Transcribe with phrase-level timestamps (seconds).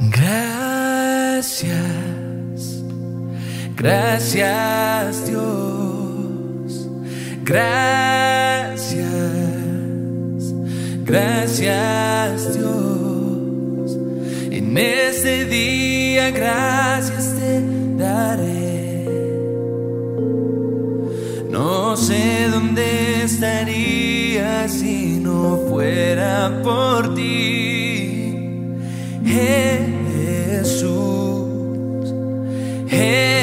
[0.00, 1.72] Gracias,
[3.76, 6.88] gracias Dios,
[7.44, 9.04] gracias,
[11.04, 13.96] gracias Dios.
[14.50, 17.62] En este día gracias te
[17.96, 19.06] daré.
[21.48, 27.44] No sé dónde estaría si no fuera por ti.
[33.04, 33.33] head.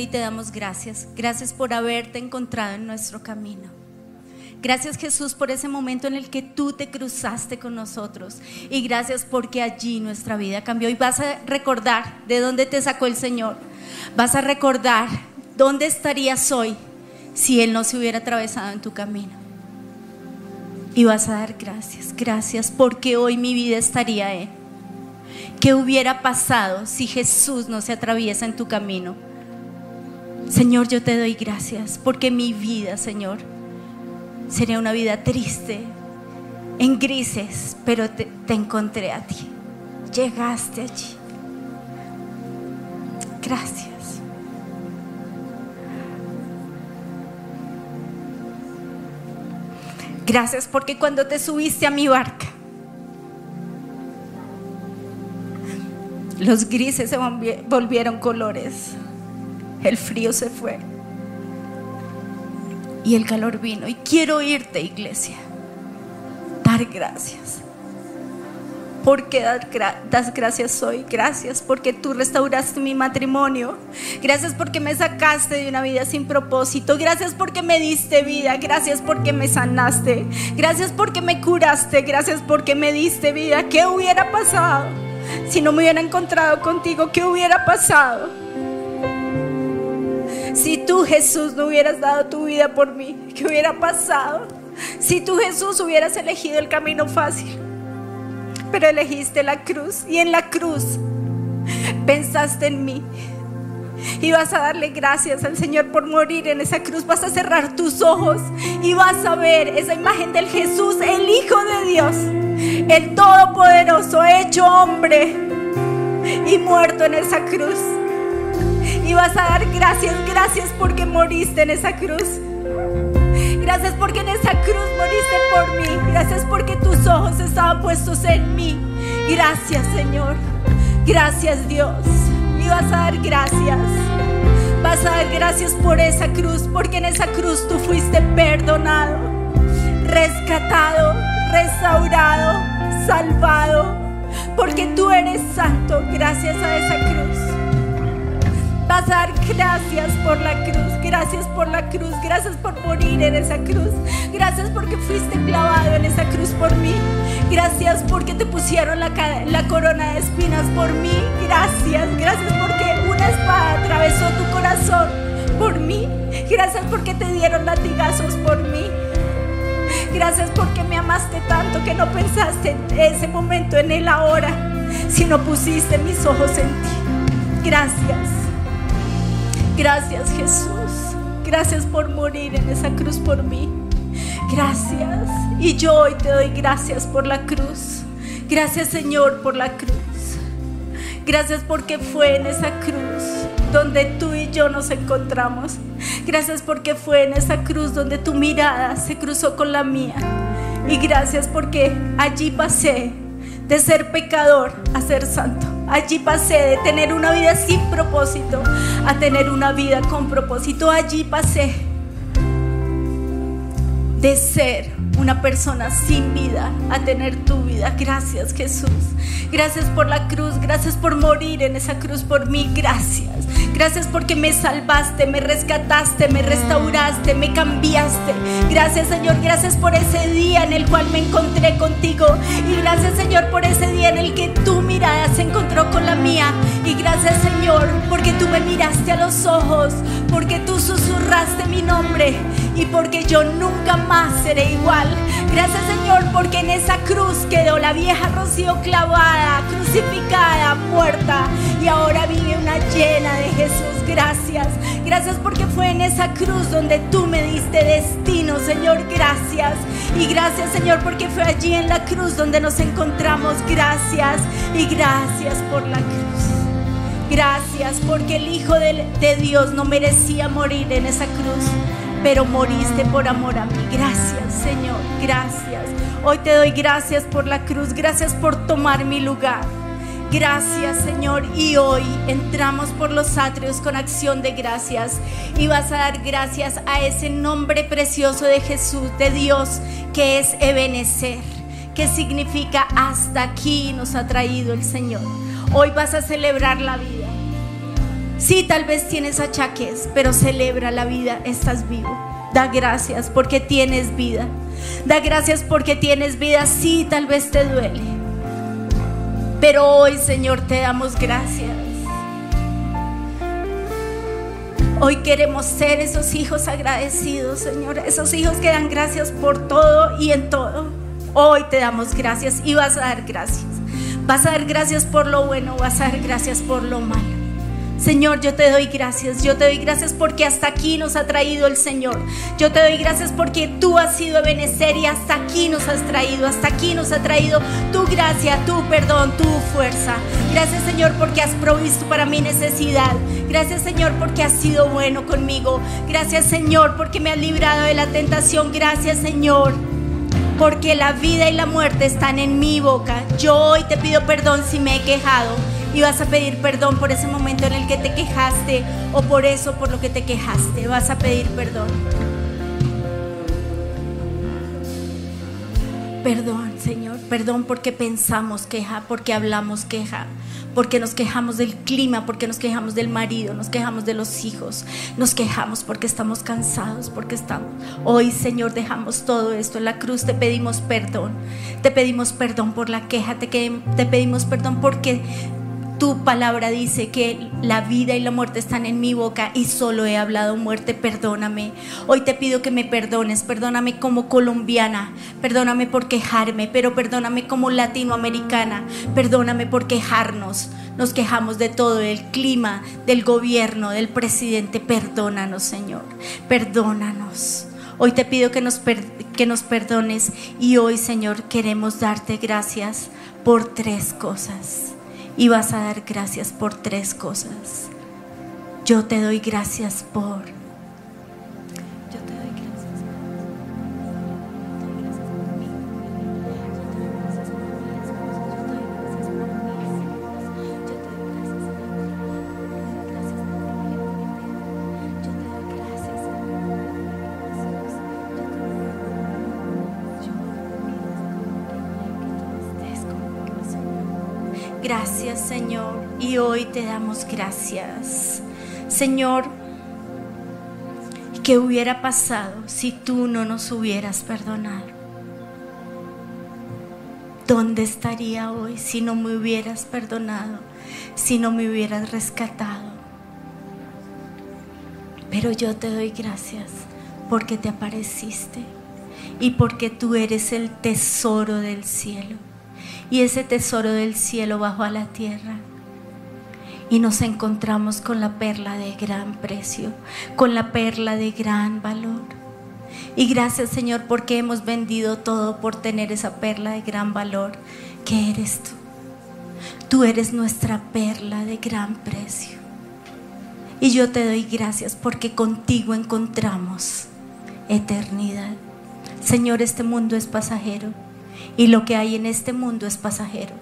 [0.00, 1.08] Y te damos gracias.
[1.16, 3.68] Gracias por haberte encontrado en nuestro camino.
[4.62, 8.38] Gracias Jesús por ese momento en el que tú te cruzaste con nosotros.
[8.70, 10.88] Y gracias porque allí nuestra vida cambió.
[10.88, 13.56] Y vas a recordar de dónde te sacó el Señor.
[14.16, 15.08] Vas a recordar
[15.56, 16.76] dónde estarías hoy
[17.34, 19.32] si Él no se hubiera atravesado en tu camino.
[20.94, 22.14] Y vas a dar gracias.
[22.16, 24.48] Gracias porque hoy mi vida estaría en.
[25.60, 29.27] ¿Qué hubiera pasado si Jesús no se atraviesa en tu camino?
[30.50, 33.38] Señor, yo te doy gracias porque mi vida, Señor,
[34.48, 35.80] sería una vida triste,
[36.78, 39.48] en grises, pero te, encontré a ti.
[40.14, 41.16] Llegaste allí.
[43.42, 43.88] Gracias.
[50.26, 52.46] Gracias porque cuando te subiste a mi barca,
[56.38, 58.92] los grises se volvi- volvieron colores,
[59.82, 60.78] el frío se fue
[63.08, 63.88] y el calor vino.
[63.88, 65.36] Y quiero irte, iglesia,
[66.62, 67.60] dar gracias.
[69.04, 69.42] Porque
[70.10, 71.06] das gracias hoy.
[71.08, 73.78] Gracias porque tú restauraste mi matrimonio.
[74.22, 76.98] Gracias porque me sacaste de una vida sin propósito.
[76.98, 78.58] Gracias porque me diste vida.
[78.58, 80.26] Gracias porque me sanaste.
[80.56, 82.02] Gracias porque me curaste.
[82.02, 83.68] Gracias porque me diste vida.
[83.70, 84.88] ¿Qué hubiera pasado
[85.48, 87.10] si no me hubiera encontrado contigo?
[87.10, 88.47] ¿Qué hubiera pasado?
[90.58, 94.48] Si tú Jesús no hubieras dado tu vida por mí, ¿qué hubiera pasado?
[94.98, 97.56] Si tú Jesús hubieras elegido el camino fácil,
[98.72, 100.98] pero elegiste la cruz y en la cruz
[102.06, 103.04] pensaste en mí.
[104.20, 107.06] Y vas a darle gracias al Señor por morir en esa cruz.
[107.06, 108.40] Vas a cerrar tus ojos
[108.82, 112.16] y vas a ver esa imagen del Jesús, el Hijo de Dios,
[112.88, 115.36] el Todopoderoso, hecho hombre
[116.46, 117.78] y muerto en esa cruz.
[119.08, 122.38] Y vas a dar gracias, gracias porque moriste en esa cruz.
[123.62, 126.12] Gracias porque en esa cruz moriste por mí.
[126.12, 128.78] Gracias porque tus ojos estaban puestos en mí.
[129.30, 130.36] Gracias Señor.
[131.06, 132.04] Gracias Dios.
[132.62, 133.78] Y vas a dar gracias.
[134.82, 136.68] Vas a dar gracias por esa cruz.
[136.70, 139.16] Porque en esa cruz tú fuiste perdonado,
[140.04, 141.14] rescatado,
[141.50, 142.62] restaurado,
[143.06, 143.96] salvado.
[144.54, 147.57] Porque tú eres santo gracias a esa cruz.
[148.88, 153.58] Vas dar gracias por la cruz, gracias por la cruz, gracias por morir en esa
[153.58, 153.90] cruz,
[154.32, 156.94] gracias porque fuiste clavado en esa cruz por mí,
[157.50, 159.10] gracias porque te pusieron la,
[159.46, 161.12] la corona de espinas por mí,
[161.46, 165.08] gracias, gracias porque una espada atravesó tu corazón
[165.58, 166.08] por mí,
[166.50, 168.90] gracias porque te dieron latigazos por mí,
[170.14, 174.48] gracias porque me amaste tanto que no pensaste en ese momento, en el ahora,
[175.10, 178.47] sino pusiste mis ojos en ti, gracias.
[179.78, 181.14] Gracias Jesús.
[181.44, 183.68] Gracias por morir en esa cruz por mí.
[184.52, 185.30] Gracias.
[185.60, 188.02] Y yo hoy te doy gracias por la cruz.
[188.48, 190.36] Gracias Señor por la cruz.
[191.24, 193.22] Gracias porque fue en esa cruz
[193.72, 195.76] donde tú y yo nos encontramos.
[196.26, 200.16] Gracias porque fue en esa cruz donde tu mirada se cruzó con la mía.
[200.88, 203.12] Y gracias porque allí pasé
[203.68, 205.77] de ser pecador a ser santo.
[205.90, 208.62] Allí pasé de tener una vida sin propósito
[209.06, 210.90] a tener una vida con propósito.
[210.90, 211.74] Allí pasé
[214.20, 217.94] de ser una persona sin vida a tener tu vida.
[217.98, 218.90] Gracias Jesús.
[219.50, 220.58] Gracias por la cruz.
[220.60, 222.70] Gracias por morir en esa cruz por mí.
[222.74, 223.28] Gracias.
[223.74, 228.32] Gracias porque me salvaste, me rescataste, me restauraste, me cambiaste.
[228.70, 229.36] Gracias Señor.
[229.42, 232.26] Gracias por ese día en el cual me encontré contigo.
[232.68, 236.14] Y gracias Señor por ese día en el que tu mirada se encontró con la
[236.14, 236.52] mía.
[236.84, 239.94] Y gracias Señor porque tú me miraste a los ojos,
[240.30, 242.36] porque tú susurraste mi nombre
[242.78, 245.08] y porque yo nunca más seré igual.
[245.52, 251.46] Gracias Señor porque en esa cruz quedó la vieja Rocío clavada, crucificada, muerta
[251.82, 254.06] y ahora vive una llena de Jesús.
[254.06, 254.68] Gracias.
[255.04, 259.04] Gracias porque fue en esa cruz donde tú me diste destino, Señor.
[259.12, 259.74] Gracias.
[260.16, 263.54] Y gracias Señor porque fue allí en la cruz donde nos encontramos.
[263.68, 264.40] Gracias.
[264.74, 266.58] Y gracias por la cruz.
[267.30, 271.64] Gracias porque el Hijo de, de Dios no merecía morir en esa cruz,
[272.28, 273.88] pero moriste por amor a mí.
[273.90, 275.00] Gracias, Señor.
[275.22, 275.86] Gracias.
[276.22, 279.62] Hoy te doy gracias por la cruz, gracias por tomar mi lugar.
[280.30, 285.22] Gracias Señor y hoy entramos por los atrios con acción de gracias
[285.56, 289.80] y vas a dar gracias a ese nombre precioso de Jesús, de Dios,
[290.12, 291.38] que es Ebenecer,
[291.94, 295.22] que significa hasta aquí nos ha traído el Señor.
[295.72, 297.27] Hoy vas a celebrar la vida.
[298.38, 302.16] Sí, tal vez tienes achaques, pero celebra la vida, estás vivo.
[302.54, 304.46] Da gracias porque tienes vida.
[305.04, 306.64] Da gracias porque tienes vida.
[306.66, 308.18] Sí, tal vez te duele
[309.60, 311.70] pero hoy, Señor, te damos gracias.
[315.00, 317.98] Hoy queremos ser esos hijos agradecidos, Señor.
[317.98, 320.86] Esos hijos que dan gracias por todo y en todo.
[321.34, 323.66] Hoy te damos gracias y vas a dar gracias.
[324.26, 327.37] Vas a dar gracias por lo bueno, vas a dar gracias por lo malo.
[327.98, 329.42] Señor, yo te doy gracias.
[329.42, 332.18] Yo te doy gracias porque hasta aquí nos ha traído el Señor.
[332.56, 336.46] Yo te doy gracias porque tú has sido benecer y hasta aquí nos has traído.
[336.46, 337.60] Hasta aquí nos ha traído
[337.92, 340.14] tu gracia, tu perdón, tu fuerza.
[340.52, 343.12] Gracias, Señor, porque has provisto para mi necesidad.
[343.48, 345.80] Gracias, Señor, porque has sido bueno conmigo.
[346.08, 348.72] Gracias, Señor, porque me has librado de la tentación.
[348.72, 349.74] Gracias, Señor
[350.58, 353.22] porque la vida y la muerte están en mi boca.
[353.38, 355.54] Yo hoy te pido perdón si me he quejado
[355.98, 359.44] y vas a pedir perdón por ese momento en el que te quejaste o por
[359.44, 360.86] eso por lo que te quejaste.
[360.86, 361.88] Vas a pedir perdón.
[366.22, 367.18] Perdón, Señor.
[367.28, 370.26] Perdón porque pensamos queja, porque hablamos queja,
[370.72, 374.84] porque nos quejamos del clima, porque nos quejamos del marido, nos quejamos de los hijos,
[375.16, 377.68] nos quejamos porque estamos cansados, porque estamos...
[378.04, 381.32] Hoy, Señor, dejamos todo esto en la cruz, te pedimos perdón.
[381.82, 385.22] Te pedimos perdón por la queja, te, te pedimos perdón porque
[385.98, 390.06] tu palabra dice que la vida y la muerte están en mi boca y solo
[390.06, 391.72] he hablado muerte, perdóname.
[392.06, 395.12] Hoy te pido que me perdones, perdóname como colombiana,
[395.42, 400.70] perdóname por quejarme, pero perdóname como latinoamericana, perdóname por quejarnos.
[400.96, 404.80] Nos quejamos de todo, del clima, del gobierno, del presidente.
[404.80, 406.04] Perdónanos, Señor,
[406.48, 407.66] perdónanos.
[407.98, 408.80] Hoy te pido que nos,
[409.36, 413.10] que nos perdones y hoy, Señor, queremos darte gracias
[413.44, 414.94] por tres cosas
[415.38, 417.88] y vas a dar gracias por tres cosas.
[418.84, 420.57] Yo te doy gracias por
[446.20, 448.42] y hoy te damos gracias.
[448.88, 449.44] Señor,
[451.42, 454.86] ¿qué hubiera pasado si tú no nos hubieras perdonado?
[457.46, 460.58] ¿Dónde estaría hoy si no me hubieras perdonado?
[461.14, 462.90] Si no me hubieras rescatado.
[465.30, 466.70] Pero yo te doy gracias
[467.30, 468.60] porque te apareciste
[469.40, 472.36] y porque tú eres el tesoro del cielo
[473.10, 475.56] y ese tesoro del cielo bajó a la tierra.
[476.90, 479.92] Y nos encontramos con la perla de gran precio,
[480.36, 482.22] con la perla de gran valor.
[483.16, 487.52] Y gracias Señor porque hemos vendido todo por tener esa perla de gran valor
[488.04, 488.70] que eres tú.
[489.88, 492.58] Tú eres nuestra perla de gran precio.
[493.80, 497.06] Y yo te doy gracias porque contigo encontramos
[497.68, 498.54] eternidad.
[499.22, 500.88] Señor, este mundo es pasajero
[501.56, 503.54] y lo que hay en este mundo es pasajero.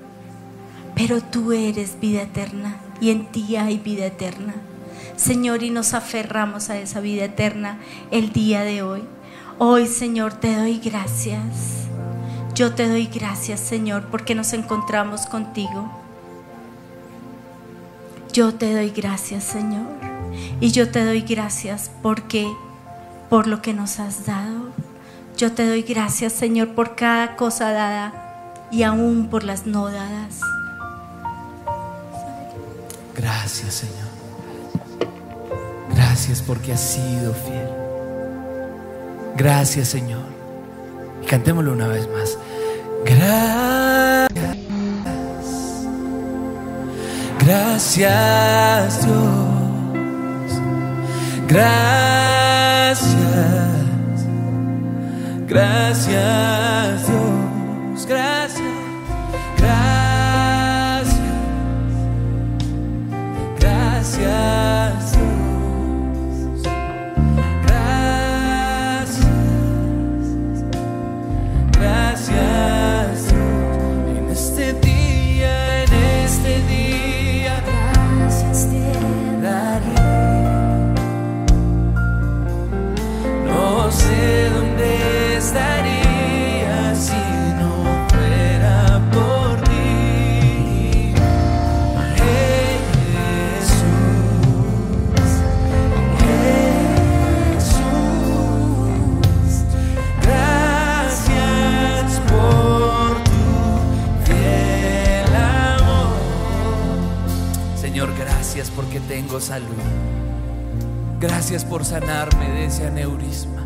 [0.95, 4.54] Pero tú eres vida eterna y en ti hay vida eterna.
[5.16, 7.78] Señor, y nos aferramos a esa vida eterna
[8.10, 9.02] el día de hoy.
[9.58, 11.86] Hoy, Señor, te doy gracias.
[12.54, 15.90] Yo te doy gracias, Señor, porque nos encontramos contigo.
[18.32, 19.86] Yo te doy gracias, Señor.
[20.60, 22.46] Y yo te doy gracias porque
[23.30, 24.70] por lo que nos has dado.
[25.36, 30.40] Yo te doy gracias, Señor, por cada cosa dada y aún por las no dadas.
[33.16, 34.16] Gracias, Señor.
[35.94, 37.68] Gracias porque has sido fiel.
[39.37, 40.25] Gracias, Señor.
[41.23, 42.38] Y cantémoslo una vez más.
[43.04, 44.56] Gracias.
[47.40, 49.46] Gracias, Dios.
[51.49, 53.16] Gracias.
[55.46, 56.65] Gracias
[109.40, 109.76] salud.
[111.21, 113.64] Gracias por sanarme de ese aneurisma.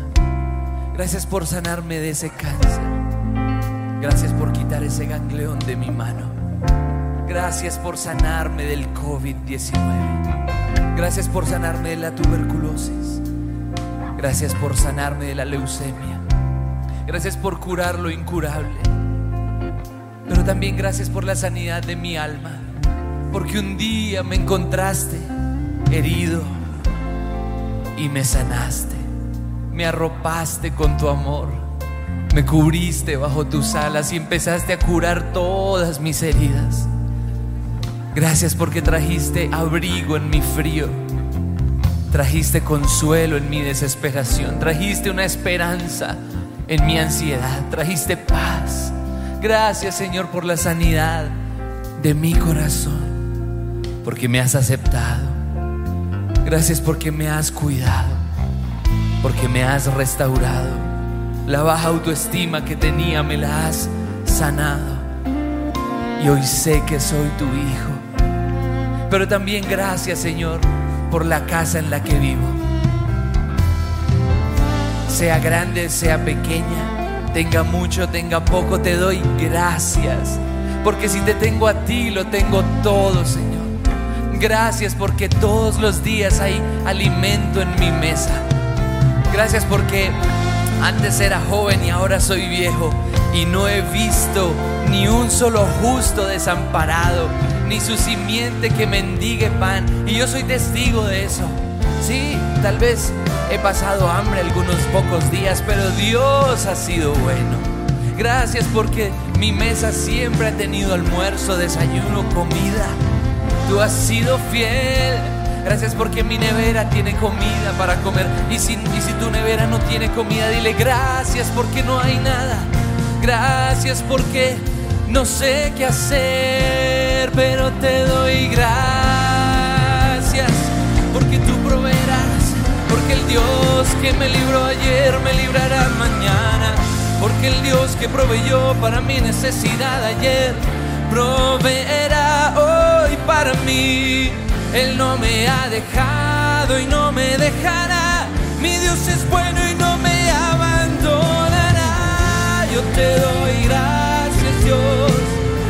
[0.93, 2.79] Gracias por sanarme de ese cáncer.
[4.01, 6.31] Gracias por quitar ese gangleón de mi mano.
[7.27, 10.95] Gracias por sanarme del COVID-19.
[10.95, 13.21] Gracias por sanarme de la tuberculosis.
[14.17, 16.19] Gracias por sanarme de la leucemia.
[17.07, 18.79] Gracias por curar lo incurable.
[20.27, 22.59] Pero también gracias por la sanidad de mi alma.
[23.31, 25.19] Porque un día me encontraste
[25.93, 26.41] herido
[27.97, 28.95] y me sanaste.
[29.73, 31.49] Me arropaste con tu amor.
[32.33, 36.87] Me cubriste bajo tus alas y empezaste a curar todas mis heridas.
[38.15, 40.87] Gracias porque trajiste abrigo en mi frío.
[42.11, 44.59] Trajiste consuelo en mi desesperación.
[44.59, 46.17] Trajiste una esperanza
[46.67, 47.69] en mi ansiedad.
[47.69, 48.91] Trajiste paz.
[49.41, 51.25] Gracias Señor por la sanidad
[52.01, 53.81] de mi corazón.
[54.03, 55.40] Porque me has aceptado.
[56.45, 58.09] Gracias porque me has cuidado.
[59.21, 60.69] Porque me has restaurado.
[61.47, 63.87] La baja autoestima que tenía me la has
[64.25, 64.99] sanado.
[66.23, 67.91] Y hoy sé que soy tu hijo.
[69.09, 70.59] Pero también gracias Señor
[71.11, 72.47] por la casa en la que vivo.
[75.09, 80.39] Sea grande, sea pequeña, tenga mucho, tenga poco, te doy gracias.
[80.83, 83.50] Porque si te tengo a ti, lo tengo todo, Señor.
[84.41, 88.31] Gracias porque todos los días hay alimento en mi mesa.
[89.31, 90.09] Gracias porque
[90.81, 92.89] antes era joven y ahora soy viejo
[93.35, 94.51] y no he visto
[94.89, 97.29] ni un solo justo desamparado,
[97.67, 99.85] ni su simiente que mendigue pan.
[100.07, 101.43] Y yo soy testigo de eso.
[102.01, 103.13] Sí, tal vez
[103.51, 107.57] he pasado hambre algunos pocos días, pero Dios ha sido bueno.
[108.17, 112.87] Gracias porque mi mesa siempre ha tenido almuerzo, desayuno, comida.
[113.71, 115.17] Tú has sido fiel.
[115.63, 118.27] Gracias porque mi nevera tiene comida para comer.
[118.49, 122.57] Y si, y si tu nevera no tiene comida, dile gracias porque no hay nada.
[123.21, 124.57] Gracias porque
[125.07, 128.81] no sé qué hacer, pero te doy gracias
[131.13, 132.43] porque tú proveerás.
[132.89, 136.75] Porque el Dios que me libró ayer me librará mañana.
[137.21, 140.55] Porque el Dios que proveyó para mi necesidad ayer
[141.09, 142.70] proveerá hoy
[143.27, 144.31] para mí.
[144.73, 148.27] Él no me ha dejado y no me dejará.
[148.61, 151.87] Mi Dios es bueno y no me abandonará.
[152.73, 155.11] Yo te doy gracias, Dios.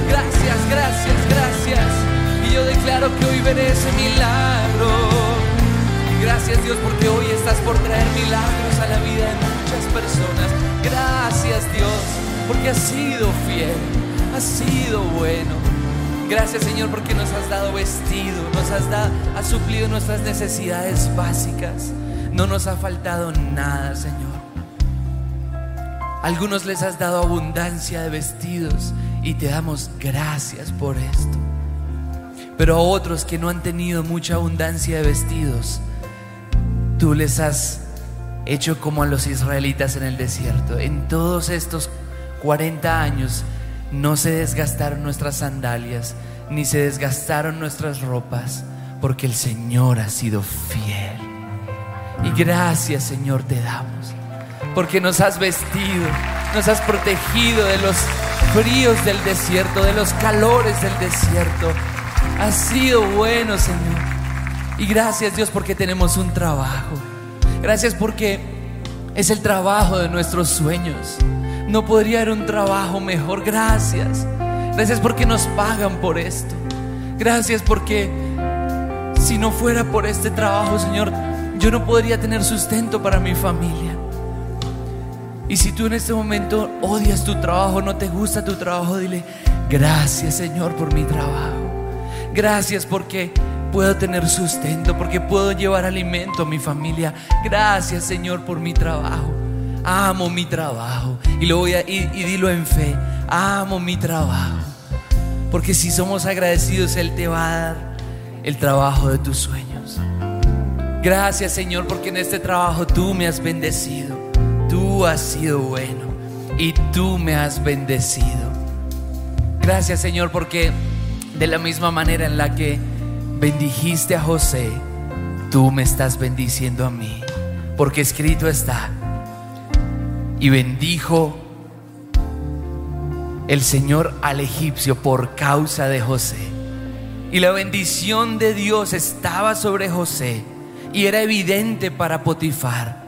[0.10, 1.88] Gracias, gracias, gracias.
[2.48, 4.90] Y yo declaro que hoy veré ese milagro.
[6.22, 10.52] Gracias, Dios, porque hoy estás por traer milagros a la vida de muchas personas.
[10.84, 12.02] Gracias, Dios,
[12.48, 13.76] porque has sido fiel,
[14.36, 15.61] has sido bueno.
[16.32, 21.92] Gracias Señor porque nos has dado vestido, nos has, dado, has suplido nuestras necesidades básicas.
[22.32, 24.32] No nos ha faltado nada, Señor.
[26.24, 31.38] algunos les has dado abundancia de vestidos y te damos gracias por esto.
[32.58, 35.82] Pero a otros que no han tenido mucha abundancia de vestidos,
[36.98, 37.82] tú les has
[38.46, 40.80] hecho como a los israelitas en el desierto.
[40.80, 41.90] En todos estos
[42.42, 43.44] 40 años
[43.92, 46.16] no se desgastaron nuestras sandalias,
[46.50, 48.64] ni se desgastaron nuestras ropas,
[49.02, 51.18] porque el Señor ha sido fiel.
[52.24, 54.14] Y gracias Señor te damos,
[54.76, 56.06] porque nos has vestido,
[56.56, 57.98] nos has protegido de los
[58.54, 61.72] fríos del desierto, de los calores del desierto.
[62.40, 64.02] Has sido bueno Señor.
[64.78, 66.96] Y gracias Dios porque tenemos un trabajo.
[67.62, 68.40] Gracias porque
[69.16, 71.18] es el trabajo de nuestros sueños.
[71.72, 73.46] No podría haber un trabajo mejor.
[73.46, 74.28] Gracias.
[74.76, 76.54] Gracias porque nos pagan por esto.
[77.18, 78.12] Gracias porque
[79.18, 81.14] si no fuera por este trabajo, Señor,
[81.60, 83.96] yo no podría tener sustento para mi familia.
[85.48, 89.24] Y si tú en este momento odias tu trabajo, no te gusta tu trabajo, dile,
[89.70, 91.56] gracias Señor por mi trabajo.
[92.34, 93.32] Gracias porque
[93.72, 97.14] puedo tener sustento, porque puedo llevar alimento a mi familia.
[97.46, 99.41] Gracias Señor por mi trabajo.
[99.92, 101.18] Amo mi trabajo.
[101.40, 102.96] Y, lo voy a, y, y dilo en fe.
[103.28, 104.58] Amo mi trabajo.
[105.52, 107.98] Porque si somos agradecidos, Él te va a dar
[108.44, 110.00] el trabajo de tus sueños.
[111.04, 114.16] Gracias Señor porque en este trabajo tú me has bendecido.
[114.70, 116.14] Tú has sido bueno
[116.58, 118.52] y tú me has bendecido.
[119.62, 120.72] Gracias Señor porque
[121.38, 122.80] de la misma manera en la que
[123.40, 124.70] bendijiste a José,
[125.50, 127.22] tú me estás bendiciendo a mí.
[127.78, 128.92] Porque escrito está,
[130.42, 131.38] y bendijo
[133.48, 136.40] el Señor al egipcio por causa de José.
[137.32, 140.44] Y la bendición de Dios estaba sobre José
[140.94, 143.04] y era evidente para Potifar.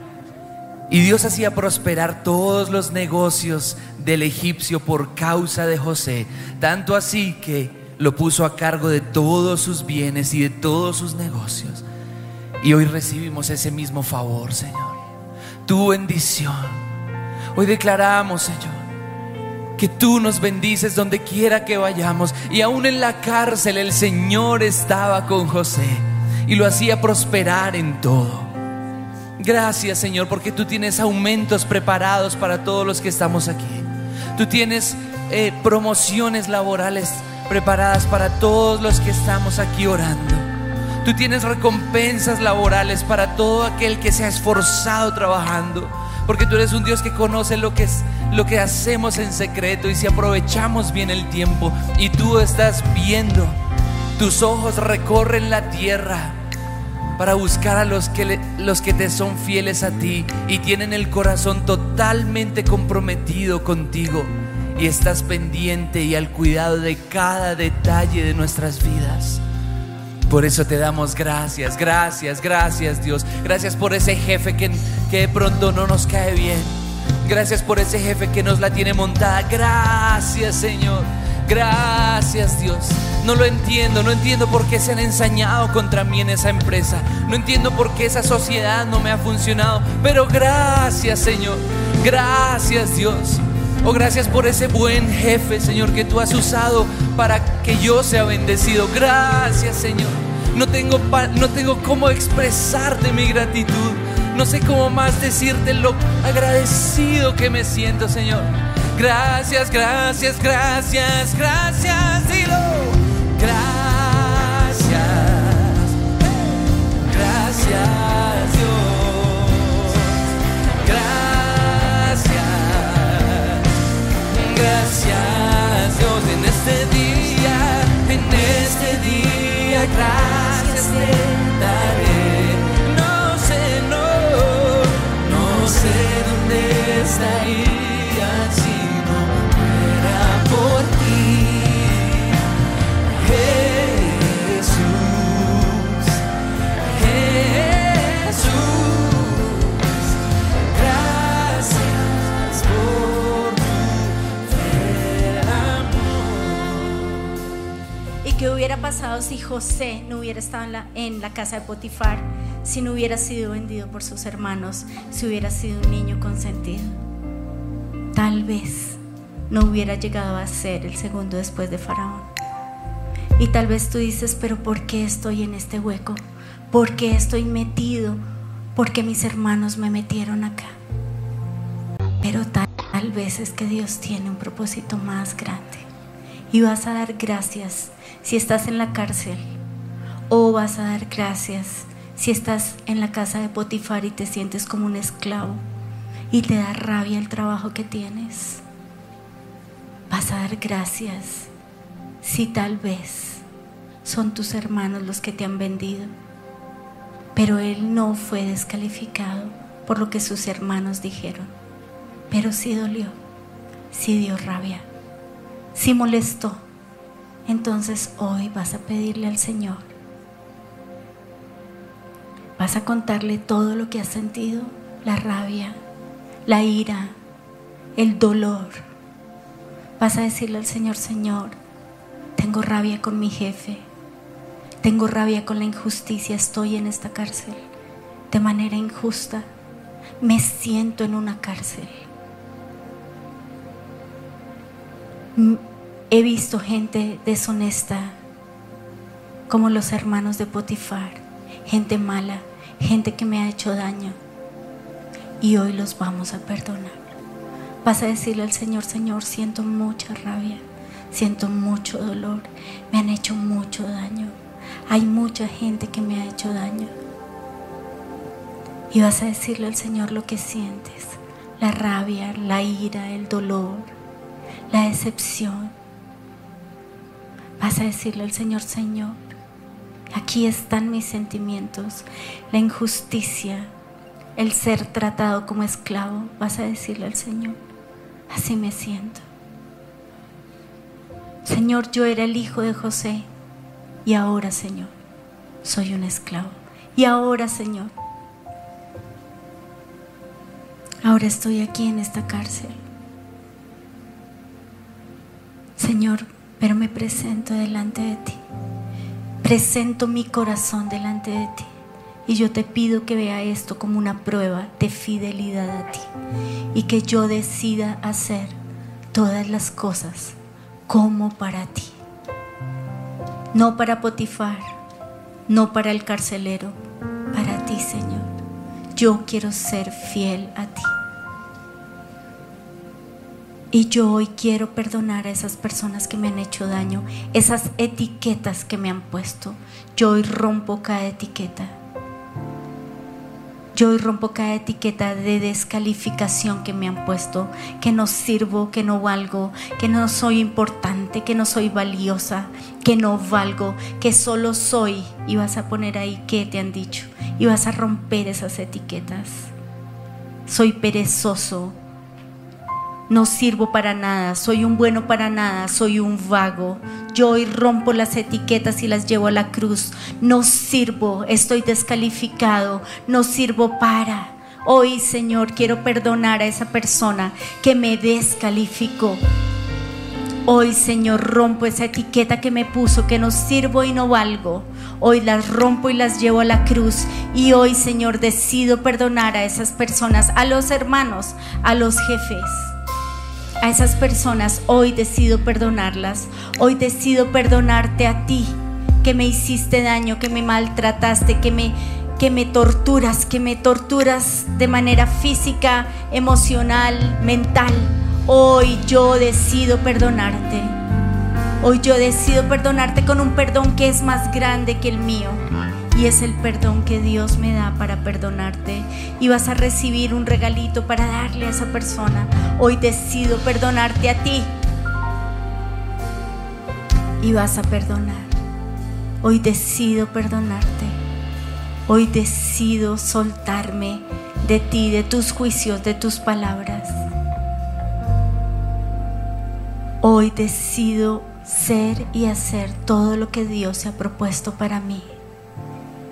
[0.91, 6.27] Y Dios hacía prosperar todos los negocios del egipcio por causa de José,
[6.59, 11.15] tanto así que lo puso a cargo de todos sus bienes y de todos sus
[11.15, 11.83] negocios.
[12.63, 14.93] Y hoy recibimos ese mismo favor, Señor.
[15.65, 16.82] Tu bendición.
[17.55, 18.73] Hoy declaramos, Señor,
[19.77, 22.33] que tú nos bendices donde quiera que vayamos.
[22.49, 25.85] Y aún en la cárcel el Señor estaba con José
[26.47, 28.41] y lo hacía prosperar en todo.
[29.39, 33.83] Gracias Señor porque tú tienes aumentos preparados para todos los que estamos aquí.
[34.37, 34.95] Tú tienes
[35.31, 37.13] eh, promociones laborales
[37.49, 40.35] preparadas para todos los que estamos aquí orando.
[41.05, 45.89] Tú tienes recompensas laborales para todo aquel que se ha esforzado trabajando.
[46.25, 49.89] Porque tú eres un Dios que conoce lo que, es, lo que hacemos en secreto
[49.89, 53.45] y si aprovechamos bien el tiempo y tú estás viendo,
[54.19, 56.33] tus ojos recorren la tierra
[57.17, 61.09] para buscar a los que, los que te son fieles a ti y tienen el
[61.09, 64.25] corazón totalmente comprometido contigo
[64.79, 69.39] y estás pendiente y al cuidado de cada detalle de nuestras vidas.
[70.29, 73.23] Por eso te damos gracias, gracias, gracias Dios.
[73.43, 74.71] Gracias por ese jefe que,
[75.13, 76.57] que de pronto no nos cae bien.
[77.29, 79.43] Gracias por ese jefe que nos la tiene montada.
[79.43, 81.03] Gracias Señor.
[81.47, 82.87] Gracias Dios.
[83.23, 86.99] No lo entiendo, no entiendo por qué se han ensañado contra mí en esa empresa.
[87.27, 89.83] No entiendo por qué esa sociedad no me ha funcionado.
[90.01, 91.59] Pero gracias Señor.
[92.03, 93.39] Gracias Dios.
[93.85, 98.23] Oh, gracias por ese buen jefe, Señor, que tú has usado para que yo sea
[98.23, 98.89] bendecido.
[98.95, 100.09] Gracias, Señor.
[100.55, 100.99] No tengo,
[101.35, 103.91] no tengo cómo expresarte mi gratitud.
[104.35, 105.93] No sé cómo más decirte lo
[106.23, 108.41] agradecido que me siento, Señor.
[108.97, 112.27] Gracias, gracias, gracias, gracias.
[112.27, 112.57] Dilo.
[113.39, 113.93] Gracias.
[117.13, 119.93] Gracias, Dios.
[120.87, 122.43] Gracias.
[124.55, 127.57] Gracias, Dios, en este día,
[128.09, 131.05] en este día, gracias te
[131.59, 132.02] daré.
[137.03, 138.75] Estaría si
[139.07, 139.19] no
[139.53, 141.23] fuera por ti.
[144.57, 144.93] Jesús,
[148.23, 148.92] Jesús,
[158.43, 162.17] qué hubiera pasado si José no hubiera estado en la, en la casa de Potifar?
[162.65, 166.83] Si no hubiera sido vendido por sus hermanos, si hubiera sido un niño consentido.
[168.13, 168.97] Tal vez
[169.49, 172.21] no hubiera llegado a ser el segundo después de Faraón.
[173.39, 176.13] Y tal vez tú dices, pero ¿por qué estoy en este hueco?
[176.69, 178.17] ¿Por qué estoy metido?
[178.75, 180.67] ¿Por qué mis hermanos me metieron acá?
[182.21, 185.77] Pero tal, tal vez es que Dios tiene un propósito más grande.
[186.51, 189.37] Y vas a dar gracias si estás en la cárcel.
[190.29, 194.65] O vas a dar gracias si estás en la casa de Potifar y te sientes
[194.65, 195.55] como un esclavo
[196.31, 198.61] y te da rabia el trabajo que tienes.
[200.09, 201.47] Vas a dar gracias
[202.21, 203.37] si tal vez
[204.03, 206.05] son tus hermanos los que te han vendido,
[207.35, 209.43] pero él no fue descalificado
[209.85, 211.45] por lo que sus hermanos dijeron,
[212.29, 213.07] pero sí dolió,
[213.91, 214.81] sí dio rabia,
[215.73, 216.55] sí molestó.
[217.47, 219.77] Entonces hoy vas a pedirle al Señor,
[222.57, 224.61] vas a contarle todo lo que has sentido,
[225.03, 225.75] la rabia,
[226.45, 227.09] la ira,
[227.97, 228.69] el dolor.
[229.99, 231.49] Vas a decirle al Señor, Señor,
[232.35, 233.77] tengo rabia con mi jefe,
[234.81, 237.53] tengo rabia con la injusticia, estoy en esta cárcel.
[238.31, 239.43] De manera injusta,
[240.21, 241.87] me siento en una cárcel.
[246.15, 248.11] He visto gente deshonesta,
[249.49, 251.09] como los hermanos de Potifar,
[251.65, 252.37] gente mala,
[252.79, 254.13] gente que me ha hecho daño,
[255.41, 256.91] y hoy los vamos a perdonar.
[257.83, 260.59] Vas a decirle al Señor, Señor, siento mucha rabia,
[261.09, 262.43] siento mucho dolor,
[262.91, 264.27] me han hecho mucho daño.
[264.91, 266.89] Hay mucha gente que me ha hecho daño.
[268.93, 271.07] Y vas a decirle al Señor lo que sientes,
[271.59, 273.77] la rabia, la ira, el dolor,
[274.71, 275.81] la decepción.
[277.63, 279.11] Vas a decirle al Señor, Señor,
[280.13, 282.03] aquí están mis sentimientos,
[282.51, 283.67] la injusticia,
[284.35, 286.25] el ser tratado como esclavo.
[286.41, 287.55] Vas a decirle al Señor,
[288.35, 289.21] así me siento.
[291.45, 293.23] Señor, yo era el hijo de José,
[294.03, 294.89] Y ahora, Señor,
[295.63, 296.49] soy un esclavo.
[296.97, 297.87] Y ahora, Señor,
[301.01, 302.71] ahora estoy aquí en esta cárcel.
[305.77, 306.32] Señor,
[306.63, 308.33] pero me presento delante de ti.
[309.41, 311.65] Presento mi corazón delante de ti.
[312.25, 315.99] Y yo te pido que vea esto como una prueba de fidelidad a ti.
[316.73, 318.47] Y que yo decida hacer
[319.11, 320.35] todas las cosas
[320.87, 321.83] como para ti.
[323.53, 324.59] No para Potifar,
[325.49, 326.71] no para el carcelero,
[327.33, 328.21] para ti, Señor.
[328.95, 330.92] Yo quiero ser fiel a ti.
[333.73, 338.65] Y yo hoy quiero perdonar a esas personas que me han hecho daño, esas etiquetas
[338.65, 339.55] que me han puesto.
[339.97, 341.67] Yo hoy rompo cada etiqueta.
[343.75, 347.49] Yo hoy rompo cada etiqueta de descalificación que me han puesto,
[347.81, 352.45] que no sirvo, que no valgo, que no soy importante, que no soy valiosa,
[352.83, 355.03] que no valgo, que solo soy.
[355.25, 357.07] Y vas a poner ahí qué te han dicho.
[357.39, 359.29] Y vas a romper esas etiquetas.
[360.45, 361.73] Soy perezoso,
[363.13, 366.79] no sirvo para nada, soy un bueno para nada, soy un vago.
[367.13, 369.91] Yo hoy rompo las etiquetas y las llevo a la cruz.
[370.19, 374.31] No sirvo, estoy descalificado, no sirvo para.
[374.65, 379.15] Hoy, Señor, quiero perdonar a esa persona que me descalificó.
[380.47, 384.63] Hoy, Señor, rompo esa etiqueta que me puso, que no sirvo y no valgo.
[384.99, 387.05] Hoy las rompo y las llevo a la cruz.
[387.35, 392.72] Y hoy, Señor, decido perdonar a esas personas, a los hermanos, a los jefes
[393.63, 396.27] a esas personas, hoy decido perdonarlas.
[396.59, 398.45] Hoy decido perdonarte a ti,
[399.05, 401.73] que me hiciste daño, que me maltrataste, que me,
[402.19, 407.71] que me torturas, que me torturas de manera física, emocional, mental.
[408.27, 410.61] Hoy yo decido perdonarte.
[411.63, 415.29] Hoy yo decido perdonarte con un perdón que es más grande que el mío
[415.97, 418.81] y es el perdón que Dios me da para perdonarte
[419.19, 422.27] y vas a recibir un regalito para darle a esa persona.
[422.59, 424.43] Hoy decido perdonarte a ti
[427.21, 428.23] y vas a perdonar.
[429.21, 430.85] Hoy decido perdonarte.
[431.87, 434.01] Hoy decido soltarme
[434.47, 436.89] de ti, de tus juicios, de tus palabras.
[440.01, 445.01] Hoy decido ser y hacer todo lo que Dios se ha propuesto para mí.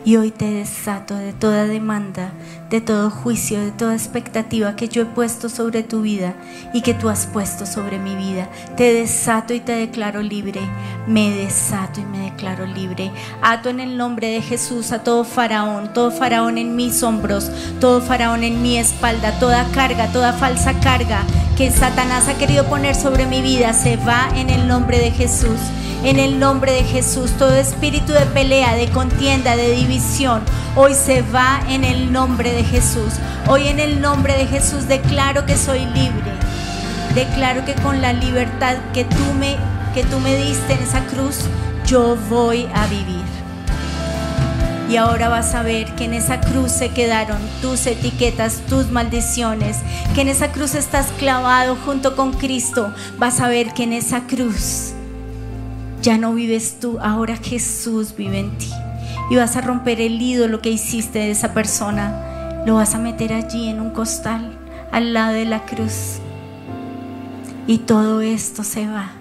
[0.03, 2.31] Y hoy te desato de toda demanda,
[2.71, 6.33] de todo juicio, de toda expectativa que yo he puesto sobre tu vida
[6.73, 8.49] y que tú has puesto sobre mi vida.
[8.75, 10.61] Te desato y te declaro libre.
[11.07, 13.11] Me desato y me declaro libre.
[13.43, 18.01] Ato en el nombre de Jesús a todo faraón, todo faraón en mis hombros, todo
[18.01, 21.23] faraón en mi espalda, toda carga, toda falsa carga
[21.57, 25.59] que Satanás ha querido poner sobre mi vida se va en el nombre de Jesús.
[26.03, 30.41] En el nombre de Jesús, todo espíritu de pelea, de contienda, de división,
[30.75, 33.13] hoy se va en el nombre de Jesús.
[33.47, 36.31] Hoy en el nombre de Jesús declaro que soy libre.
[37.13, 39.57] Declaro que con la libertad que tú me,
[39.93, 41.41] que tú me diste en esa cruz,
[41.85, 43.23] yo voy a vivir.
[44.89, 49.77] Y ahora vas a ver que en esa cruz se quedaron tus etiquetas, tus maldiciones,
[50.15, 52.91] que en esa cruz estás clavado junto con Cristo.
[53.19, 54.95] Vas a ver que en esa cruz
[56.01, 58.71] ya no vives tú, ahora Jesús vive en ti.
[59.29, 62.63] Y vas a romper el ídolo que hiciste de esa persona.
[62.65, 64.57] Lo vas a meter allí en un costal,
[64.91, 66.19] al lado de la cruz.
[67.67, 69.11] Y todo esto se va.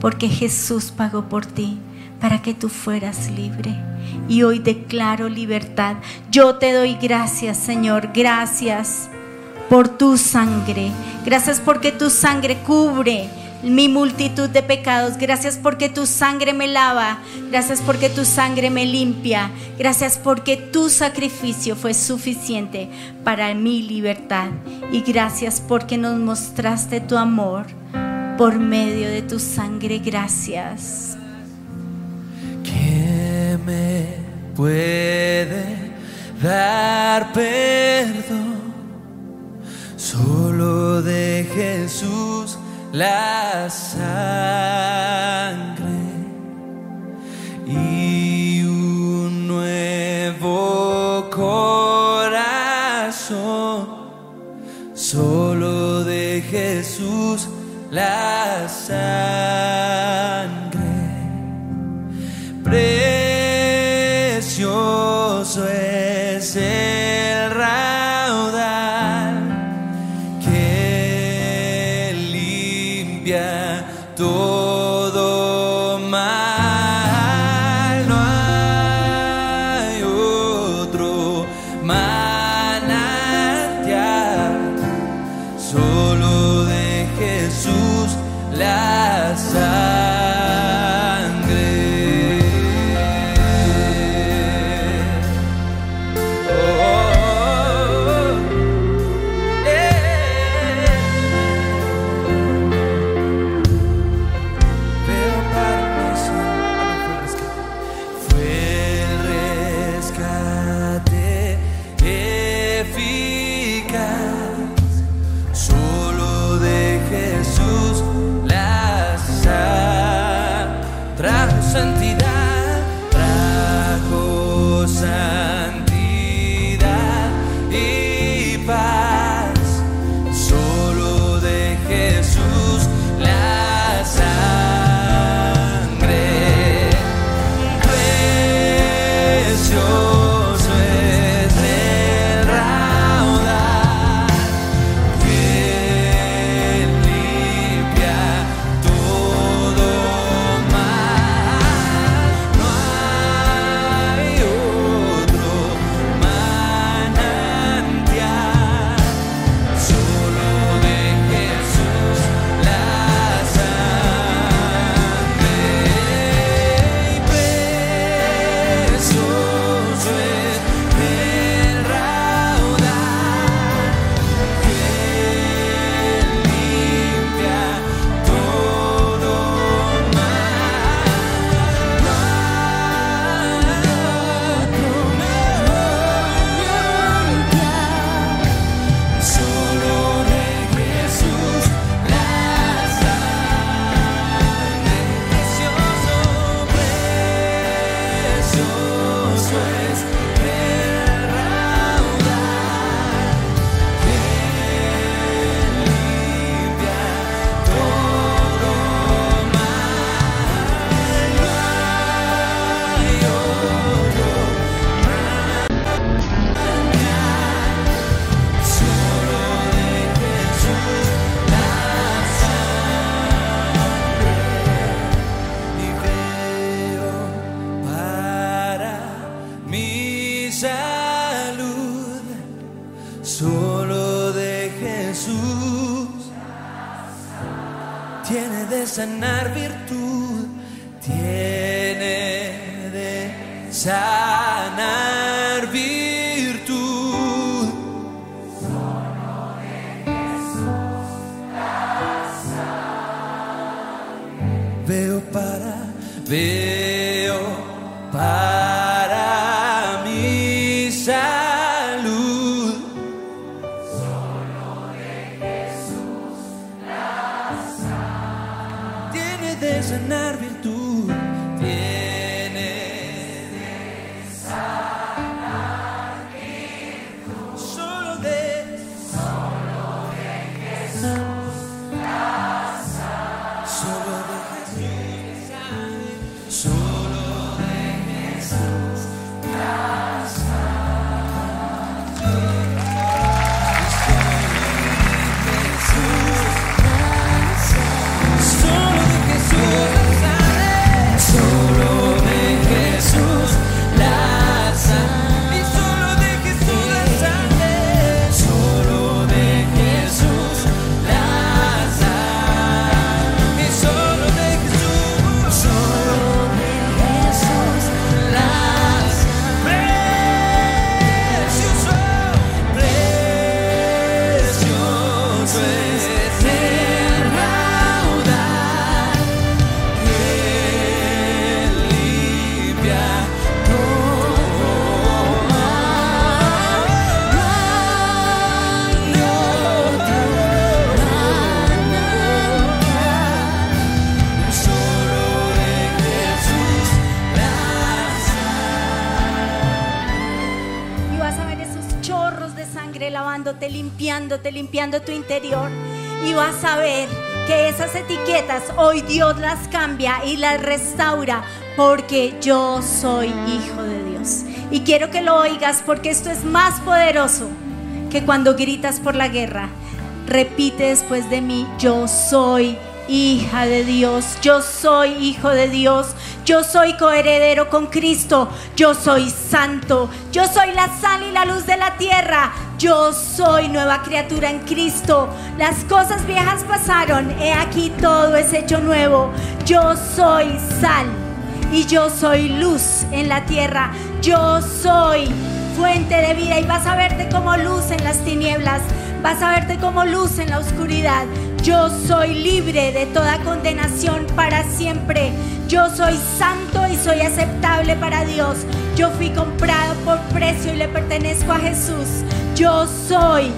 [0.00, 1.78] Porque Jesús pagó por ti
[2.20, 3.74] para que tú fueras libre.
[4.28, 5.96] Y hoy declaro libertad.
[6.30, 8.10] Yo te doy gracias, Señor.
[8.12, 9.08] Gracias
[9.70, 10.90] por tu sangre.
[11.24, 13.30] Gracias porque tu sangre cubre
[13.62, 15.16] mi multitud de pecados.
[15.18, 17.18] Gracias porque tu sangre me lava.
[17.50, 19.50] Gracias porque tu sangre me limpia.
[19.78, 22.88] Gracias porque tu sacrificio fue suficiente
[23.24, 24.48] para mi libertad.
[24.92, 27.66] Y gracias porque nos mostraste tu amor
[28.36, 29.98] por medio de tu sangre.
[29.98, 31.16] Gracias.
[32.62, 34.06] ¿Qué me
[34.54, 35.92] puede
[36.42, 38.58] dar perdón?
[39.96, 42.56] Solo de Jesús
[42.92, 44.78] la sangre
[47.66, 52.28] y un nuevo corazón,
[54.94, 57.48] solo de Jesús
[57.90, 59.28] la sangre.
[325.48, 325.87] Precioso
[354.44, 355.70] limpiando tu interior.
[356.24, 357.08] Y vas a ver
[357.46, 361.42] que esas etiquetas hoy Dios las cambia y las restaura
[361.76, 364.42] porque yo soy hijo de Dios.
[364.70, 367.48] Y quiero que lo oigas porque esto es más poderoso
[368.10, 369.68] que cuando gritas por la guerra.
[370.26, 372.76] Repite después de mí, yo soy
[373.08, 376.08] hija de Dios, yo soy hijo de Dios,
[376.44, 381.64] yo soy coheredero con Cristo, yo soy santo, yo soy la sal y la luz
[381.64, 385.28] de la tierra, yo soy nueva criatura en Cristo.
[385.58, 389.32] Las cosas viejas pasaron, he aquí todo es hecho nuevo.
[389.66, 391.06] Yo soy sal
[391.72, 393.92] y yo soy luz en la tierra.
[394.22, 395.28] Yo soy
[395.76, 398.80] fuente de vida y vas a verte como luz en las tinieblas.
[399.22, 401.24] Vas a verte como luz en la oscuridad.
[401.64, 405.32] Yo soy libre de toda condenación para siempre.
[405.66, 408.58] Yo soy santo y soy aceptable para Dios.
[408.96, 412.24] Yo fui comprado por precio y le pertenezco a Jesús.
[412.58, 413.52] Yo soy.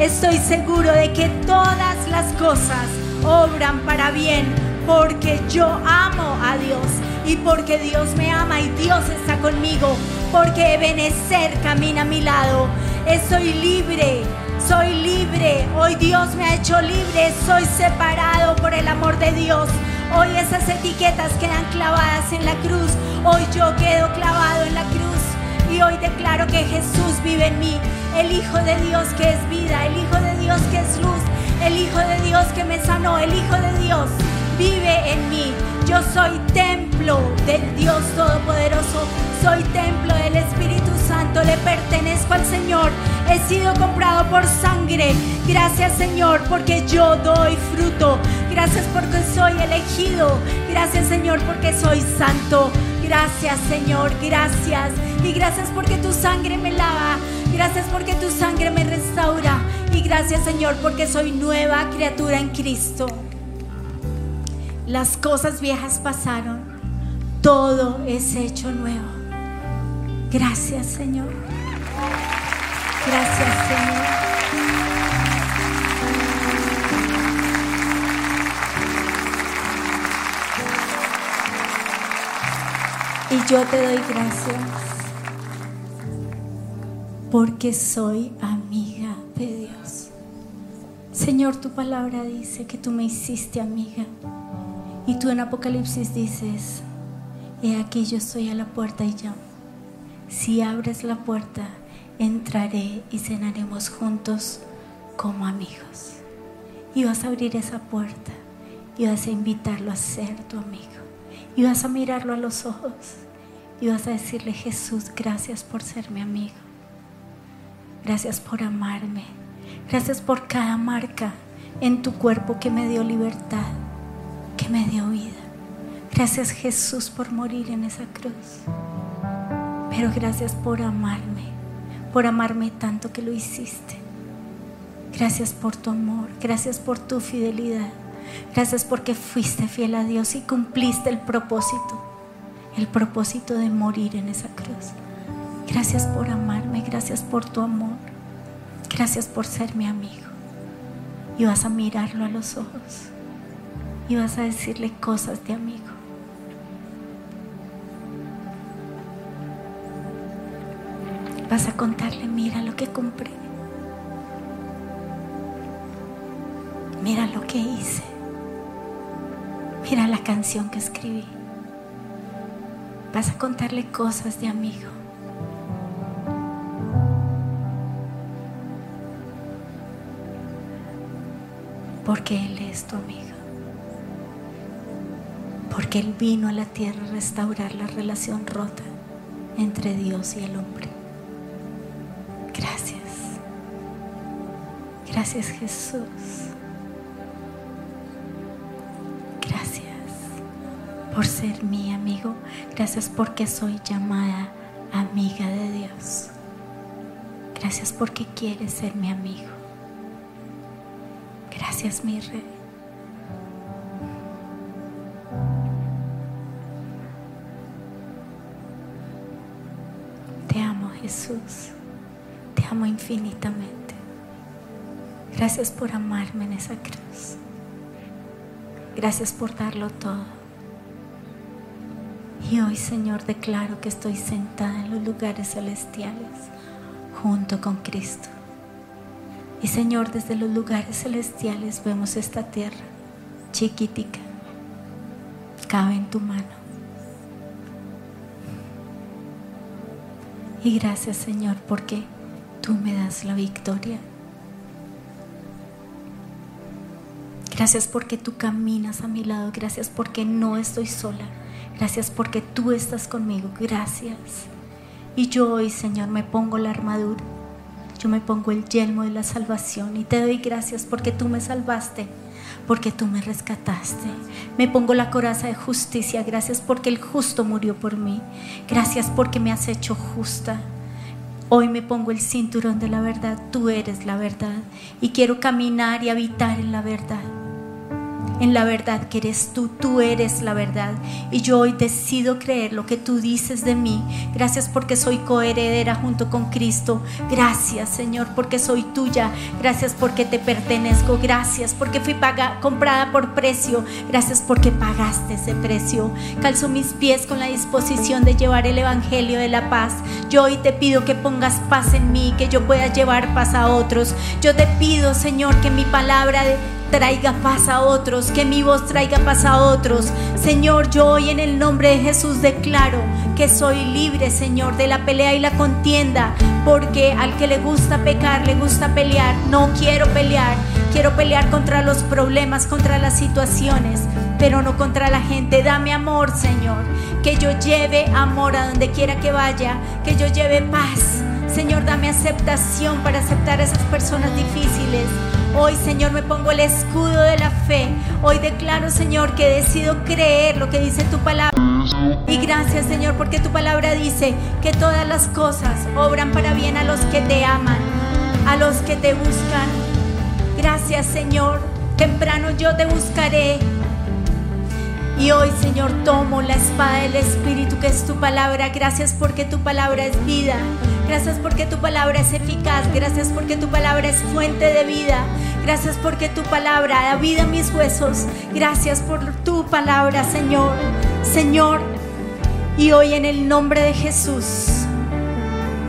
[0.00, 2.88] Estoy seguro de que todas las cosas
[3.24, 4.52] obran para bien
[4.88, 6.84] porque yo amo a Dios
[7.24, 9.96] y porque Dios me ama y Dios está conmigo,
[10.32, 12.66] porque Ebenezer camina a mi lado.
[13.06, 14.24] Estoy libre
[14.68, 19.68] soy libre, hoy Dios me ha hecho libre, soy separado por el amor de Dios.
[20.16, 22.90] Hoy esas etiquetas quedan clavadas en la cruz,
[23.24, 25.13] hoy yo quedo clavado en la cruz
[25.74, 27.80] y declaro que Jesús vive en mí,
[28.16, 31.20] el Hijo de Dios que es vida, el Hijo de Dios que es luz,
[31.64, 34.08] el Hijo de Dios que me sanó, el Hijo de Dios
[34.56, 35.52] vive en mí.
[35.88, 39.02] Yo soy templo del Dios Todopoderoso,
[39.42, 42.90] soy templo del Espíritu Santo, le pertenezco al Señor,
[43.28, 45.12] he sido comprado por sangre.
[45.48, 48.18] Gracias Señor porque yo doy fruto.
[48.48, 50.38] Gracias porque soy elegido.
[50.70, 52.70] Gracias Señor porque soy santo.
[53.06, 54.92] Gracias Señor, gracias.
[55.22, 57.18] Y gracias porque tu sangre me lava.
[57.52, 59.58] Gracias porque tu sangre me restaura.
[59.92, 63.06] Y gracias Señor porque soy nueva criatura en Cristo.
[64.86, 66.62] Las cosas viejas pasaron.
[67.42, 69.06] Todo es hecho nuevo.
[70.30, 71.28] Gracias Señor.
[73.06, 74.23] Gracias Señor.
[83.30, 84.84] Y yo te doy gracias
[87.30, 90.10] porque soy amiga de Dios.
[91.10, 94.04] Señor, tu palabra dice que tú me hiciste amiga.
[95.06, 96.82] Y tú en Apocalipsis dices,
[97.62, 99.36] he aquí yo estoy a la puerta y llamo.
[100.28, 101.68] Si abres la puerta,
[102.18, 104.60] entraré y cenaremos juntos
[105.16, 106.18] como amigos.
[106.94, 108.32] Y vas a abrir esa puerta
[108.96, 110.93] y vas a invitarlo a ser tu amigo.
[111.56, 112.92] Y vas a mirarlo a los ojos
[113.80, 116.54] y vas a decirle, Jesús, gracias por ser mi amigo.
[118.04, 119.24] Gracias por amarme.
[119.88, 121.32] Gracias por cada marca
[121.80, 123.66] en tu cuerpo que me dio libertad
[124.56, 125.32] que me dio vida.
[126.12, 128.62] Gracias Jesús por morir en esa cruz.
[129.90, 131.48] Pero gracias por amarme,
[132.12, 133.96] por amarme tanto que lo hiciste.
[135.16, 137.90] Gracias por tu amor, gracias por tu fidelidad.
[138.54, 142.02] Gracias porque fuiste fiel a Dios y cumpliste el propósito,
[142.76, 144.92] el propósito de morir en esa cruz.
[145.68, 147.96] Gracias por amarme, gracias por tu amor.
[148.94, 150.26] Gracias por ser mi amigo.
[151.36, 153.08] Y vas a mirarlo a los ojos
[154.08, 155.84] y vas a decirle cosas de amigo.
[161.50, 163.30] Vas a contarle, mira lo que compré.
[167.02, 168.13] Mira lo que hice.
[169.84, 171.24] Mira la canción que escribí.
[173.12, 174.90] Vas a contarle cosas de amigo.
[182.04, 183.34] Porque Él es tu amigo
[185.74, 188.84] porque Él vino a la tierra a restaurar la relación rota
[189.58, 190.88] entre Dios y el hombre.
[192.56, 193.00] Gracias.
[195.10, 196.43] Gracias Jesús.
[201.24, 202.34] Por ser mi amigo.
[202.76, 204.52] Gracias porque soy llamada
[204.92, 206.28] amiga de Dios.
[207.58, 209.48] Gracias porque quieres ser mi amigo.
[211.50, 212.44] Gracias mi rey.
[221.00, 221.68] Jesús,
[222.54, 223.94] te amo infinitamente.
[225.36, 227.36] Gracias por amarme en esa cruz.
[228.96, 230.43] Gracias por darlo todo.
[232.54, 236.30] Y hoy, Señor, declaro que estoy sentada en los lugares celestiales
[237.20, 238.28] junto con Cristo.
[239.60, 242.76] Y Señor, desde los lugares celestiales vemos esta tierra
[243.50, 244.20] chiquitica.
[245.66, 246.44] Cabe en tu mano.
[250.62, 252.04] Y gracias Señor porque
[252.60, 253.98] tú me das la victoria.
[257.56, 259.50] Gracias porque tú caminas a mi lado.
[259.52, 261.26] Gracias porque no estoy sola.
[261.78, 263.50] Gracias porque tú estás conmigo.
[263.58, 264.16] Gracias.
[265.16, 267.22] Y yo hoy, Señor, me pongo la armadura.
[267.98, 271.40] Yo me pongo el yelmo de la salvación y te doy gracias porque tú me
[271.40, 272.06] salvaste,
[272.66, 274.08] porque tú me rescataste.
[274.58, 276.22] Me pongo la coraza de justicia.
[276.22, 278.20] Gracias porque el justo murió por mí.
[278.68, 280.60] Gracias porque me has hecho justa.
[281.48, 283.38] Hoy me pongo el cinturón de la verdad.
[283.50, 284.62] Tú eres la verdad
[285.00, 287.43] y quiero caminar y habitar en la verdad
[288.40, 290.94] en la verdad que eres tú, tú eres la verdad.
[291.30, 294.02] Y yo hoy decido creer lo que tú dices de mí.
[294.34, 297.02] Gracias porque soy coheredera junto con Cristo.
[297.30, 299.30] Gracias Señor porque soy tuya.
[299.60, 301.18] Gracias porque te pertenezco.
[301.22, 302.16] Gracias porque fui
[302.60, 303.84] comprada por precio.
[304.08, 306.10] Gracias porque pagaste ese precio.
[306.40, 309.94] Calzo mis pies con la disposición de llevar el Evangelio de la paz.
[310.30, 313.68] Yo hoy te pido que pongas paz en mí, que yo pueda llevar paz a
[313.68, 314.14] otros.
[314.40, 316.42] Yo te pido Señor que mi palabra
[316.90, 320.08] traiga paz a otros, que mi voz traiga paz a otros.
[320.40, 323.00] Señor, yo hoy en el nombre de Jesús declaro
[323.36, 327.98] que soy libre, Señor, de la pelea y la contienda, porque al que le gusta
[328.04, 329.34] pecar, le gusta pelear.
[329.50, 330.56] No quiero pelear,
[330.92, 334.02] quiero pelear contra los problemas, contra las situaciones,
[334.38, 335.62] pero no contra la gente.
[335.62, 336.84] Dame amor, Señor,
[337.22, 341.22] que yo lleve amor a donde quiera que vaya, que yo lleve paz.
[341.52, 345.06] Señor, dame aceptación para aceptar a esas personas difíciles.
[345.56, 347.86] Hoy, Señor, me pongo el escudo de la fe.
[348.22, 351.56] Hoy declaro, Señor, que decido creer lo que dice tu palabra.
[352.26, 356.82] Y gracias, Señor, porque tu palabra dice que todas las cosas obran para bien a
[356.82, 357.78] los que te aman,
[358.48, 359.68] a los que te buscan.
[360.56, 361.60] Gracias, Señor.
[361.96, 363.60] Temprano yo te buscaré.
[365.20, 368.70] Y hoy, Señor, tomo la espada del Espíritu, que es tu palabra.
[368.70, 370.56] Gracias porque tu palabra es vida.
[371.06, 372.86] Gracias porque tu palabra es eficaz.
[372.94, 375.24] Gracias porque tu palabra es fuente de vida.
[375.62, 378.26] Gracias porque tu palabra da vida a mis huesos.
[378.54, 380.72] Gracias por tu palabra, Señor.
[381.22, 381.80] Señor,
[382.76, 384.86] y hoy en el nombre de Jesús,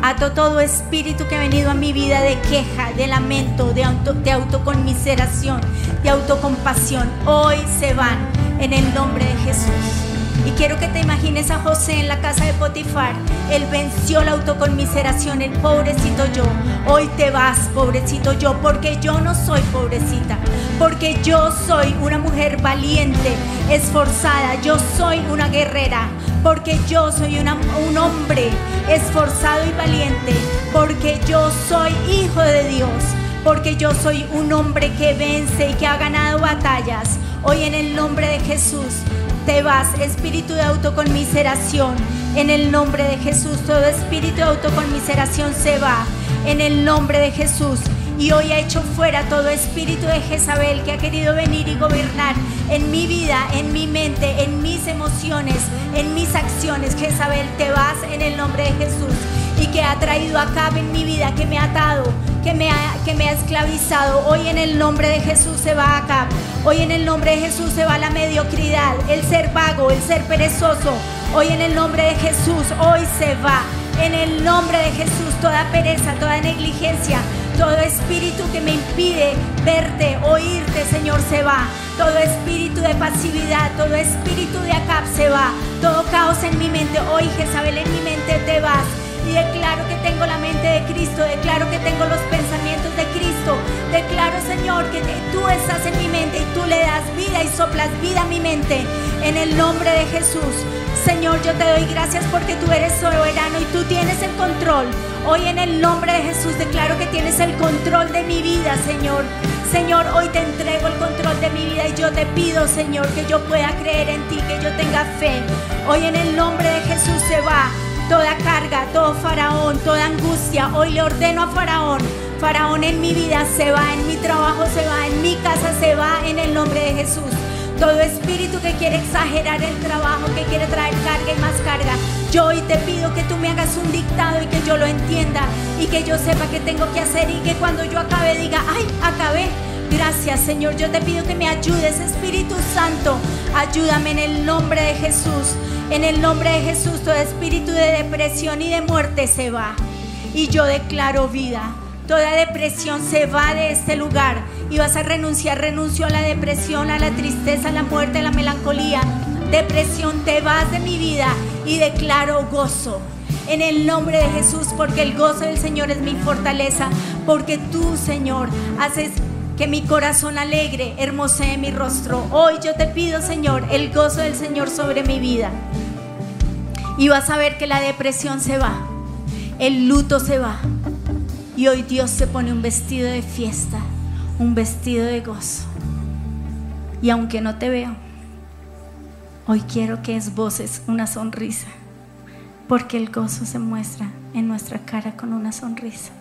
[0.04, 3.88] ato todo espíritu que ha venido a mi vida de queja, de lamento, de,
[4.24, 5.62] de autoconmiseración,
[6.04, 7.10] de autocompasión.
[7.26, 8.18] Hoy se van
[8.60, 10.05] en el nombre de Jesús.
[10.44, 13.14] Y quiero que te imagines a José en la casa de Potifar.
[13.50, 16.44] Él venció la autoconmiseración, el pobrecito yo.
[16.88, 20.38] Hoy te vas, pobrecito yo, porque yo no soy pobrecita.
[20.78, 23.34] Porque yo soy una mujer valiente,
[23.70, 24.62] esforzada.
[24.62, 26.10] Yo soy una guerrera.
[26.44, 28.50] Porque yo soy un hombre
[28.90, 30.34] esforzado y valiente.
[30.74, 32.90] Porque yo soy hijo de Dios.
[33.44, 37.18] Porque yo soy un hombre que vence y que ha ganado batallas.
[37.42, 39.04] Hoy en el nombre de Jesús
[39.46, 41.96] te vas, espíritu de autoconmiseración.
[42.36, 46.06] En el nombre de Jesús, todo espíritu de autoconmiseración se va.
[46.46, 47.80] En el nombre de Jesús.
[48.18, 52.36] Y hoy ha hecho fuera todo espíritu de Jezabel que ha querido venir y gobernar
[52.70, 55.58] en mi vida, en mi mente, en mis emociones,
[55.94, 56.96] en mis acciones.
[56.96, 59.35] Jezabel, te vas en el nombre de Jesús.
[59.60, 62.04] Y que ha traído acá en mi vida, que me ha atado,
[62.44, 62.76] que me ha,
[63.06, 64.28] que me ha esclavizado.
[64.28, 66.28] Hoy en el nombre de Jesús se va acá.
[66.64, 70.24] Hoy en el nombre de Jesús se va la mediocridad, el ser vago, el ser
[70.24, 70.94] perezoso.
[71.34, 73.62] Hoy en el nombre de Jesús, hoy se va.
[74.02, 77.20] En el nombre de Jesús, toda pereza, toda negligencia,
[77.58, 79.34] todo espíritu que me impide
[79.64, 81.68] verte, oírte, Señor, se va.
[81.98, 85.52] Todo espíritu de pasividad, todo espíritu de acá se va.
[85.82, 89.96] Todo caos en mi mente, hoy Jezabel en mi mente te vas y declaro que
[90.08, 93.58] tengo la mente de Cristo, declaro que tengo los pensamientos de Cristo,
[93.92, 95.02] declaro Señor que
[95.32, 98.40] tú estás en mi mente y tú le das vida y soplas vida a mi
[98.40, 98.86] mente
[99.24, 100.56] en el nombre de Jesús.
[101.04, 104.88] Señor, yo te doy gracias porque tú eres soberano y tú tienes el control.
[105.28, 109.24] Hoy en el nombre de Jesús declaro que tienes el control de mi vida, Señor.
[109.72, 113.26] Señor, hoy te entrego el control de mi vida y yo te pido, Señor, que
[113.26, 115.42] yo pueda creer en ti, que yo tenga fe.
[115.88, 117.70] Hoy en el nombre de Jesús se va
[118.10, 120.70] toda carga, todo faraón, toda angustia.
[120.76, 122.00] Hoy le ordeno a faraón,
[122.40, 125.96] faraón en mi vida se va, en mi trabajo se va, en mi casa se
[125.96, 127.32] va, en el nombre de Jesús.
[127.80, 131.94] Todo espíritu que quiere exagerar el trabajo, que quiere traer carga y más carga,
[132.32, 135.42] yo hoy te pido que tú me hagas un dictado y que yo lo entienda
[135.80, 138.86] y que yo sepa qué tengo que hacer y que cuando yo acabe diga, ay,
[139.04, 139.48] acabé.
[139.92, 143.18] Gracias Señor, yo te pido que me ayudes, Espíritu Santo,
[143.56, 145.56] ayúdame en el nombre de Jesús.
[145.92, 149.76] En el nombre de Jesús, todo espíritu de depresión y de muerte se va.
[150.34, 151.76] Y yo declaro vida.
[152.08, 155.60] Toda depresión se va de este lugar y vas a renunciar.
[155.60, 159.02] Renuncio a la depresión, a la tristeza, a la muerte, a la melancolía.
[159.52, 161.28] Depresión, te vas de mi vida
[161.68, 163.00] y declaro gozo.
[163.48, 166.90] En el nombre de Jesús, porque el gozo del Señor es mi fortaleza.
[167.28, 169.12] Porque tú, Señor, haces
[169.58, 172.28] que mi corazón alegre hermosee mi rostro.
[172.32, 175.50] Hoy yo te pido, Señor, el gozo del Señor sobre mi vida.
[176.98, 178.74] Y vas a ver que la depresión se va,
[179.60, 180.60] el luto se va.
[181.56, 183.80] Y hoy Dios se pone un vestido de fiesta,
[184.40, 185.64] un vestido de gozo.
[187.02, 187.96] Y aunque no te veo,
[189.48, 191.68] hoy quiero que esboces una sonrisa,
[192.68, 196.12] porque el gozo se muestra en nuestra cara con una sonrisa.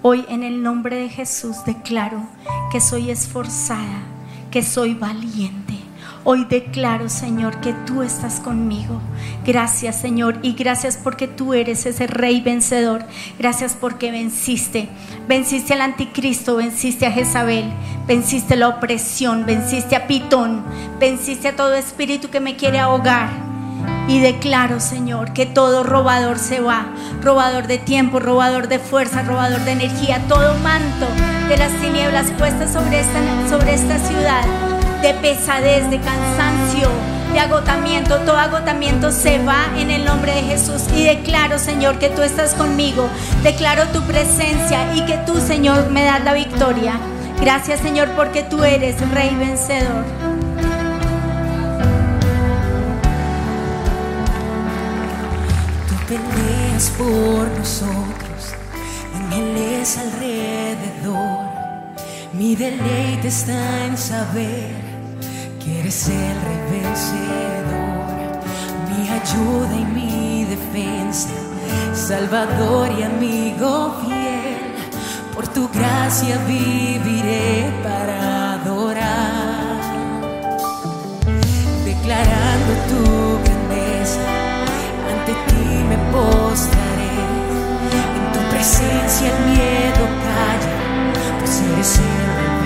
[0.00, 2.22] Hoy en el nombre de Jesús declaro
[2.70, 4.02] que soy esforzada,
[4.48, 5.74] que soy valiente.
[6.22, 9.00] Hoy declaro, Señor, que tú estás conmigo.
[9.44, 13.04] Gracias, Señor, y gracias porque tú eres ese rey vencedor.
[13.40, 14.88] Gracias porque venciste.
[15.26, 17.64] Venciste al anticristo, venciste a Jezabel,
[18.06, 20.62] venciste la opresión, venciste a Pitón,
[21.00, 23.47] venciste a todo espíritu que me quiere ahogar
[24.08, 26.86] y declaro, Señor, que todo robador se va,
[27.22, 31.06] robador de tiempo, robador de fuerza, robador de energía, todo manto
[31.48, 34.44] de las tinieblas puestas sobre esta, sobre esta ciudad,
[35.02, 36.88] de pesadez, de cansancio,
[37.32, 40.84] de agotamiento, todo agotamiento se va en el nombre de Jesús.
[40.96, 43.06] Y declaro, Señor, que tú estás conmigo,
[43.42, 46.94] declaro tu presencia y que tú, Señor, me das la victoria.
[47.40, 50.37] Gracias, Señor, porque tú eres Rey vencedor.
[56.08, 58.40] Peleas por nosotros,
[59.14, 61.48] ángeles alrededor.
[62.32, 64.70] Mi deleite está en saber
[65.62, 68.08] que eres el rey vencedor,
[68.88, 71.28] mi ayuda y mi defensa,
[71.92, 74.56] salvador y amigo fiel.
[75.34, 79.80] Por tu gracia viviré para adorar,
[81.84, 83.27] declarando tu
[86.20, 86.34] En
[88.32, 92.57] tu presencia el miedo calla, pues eres el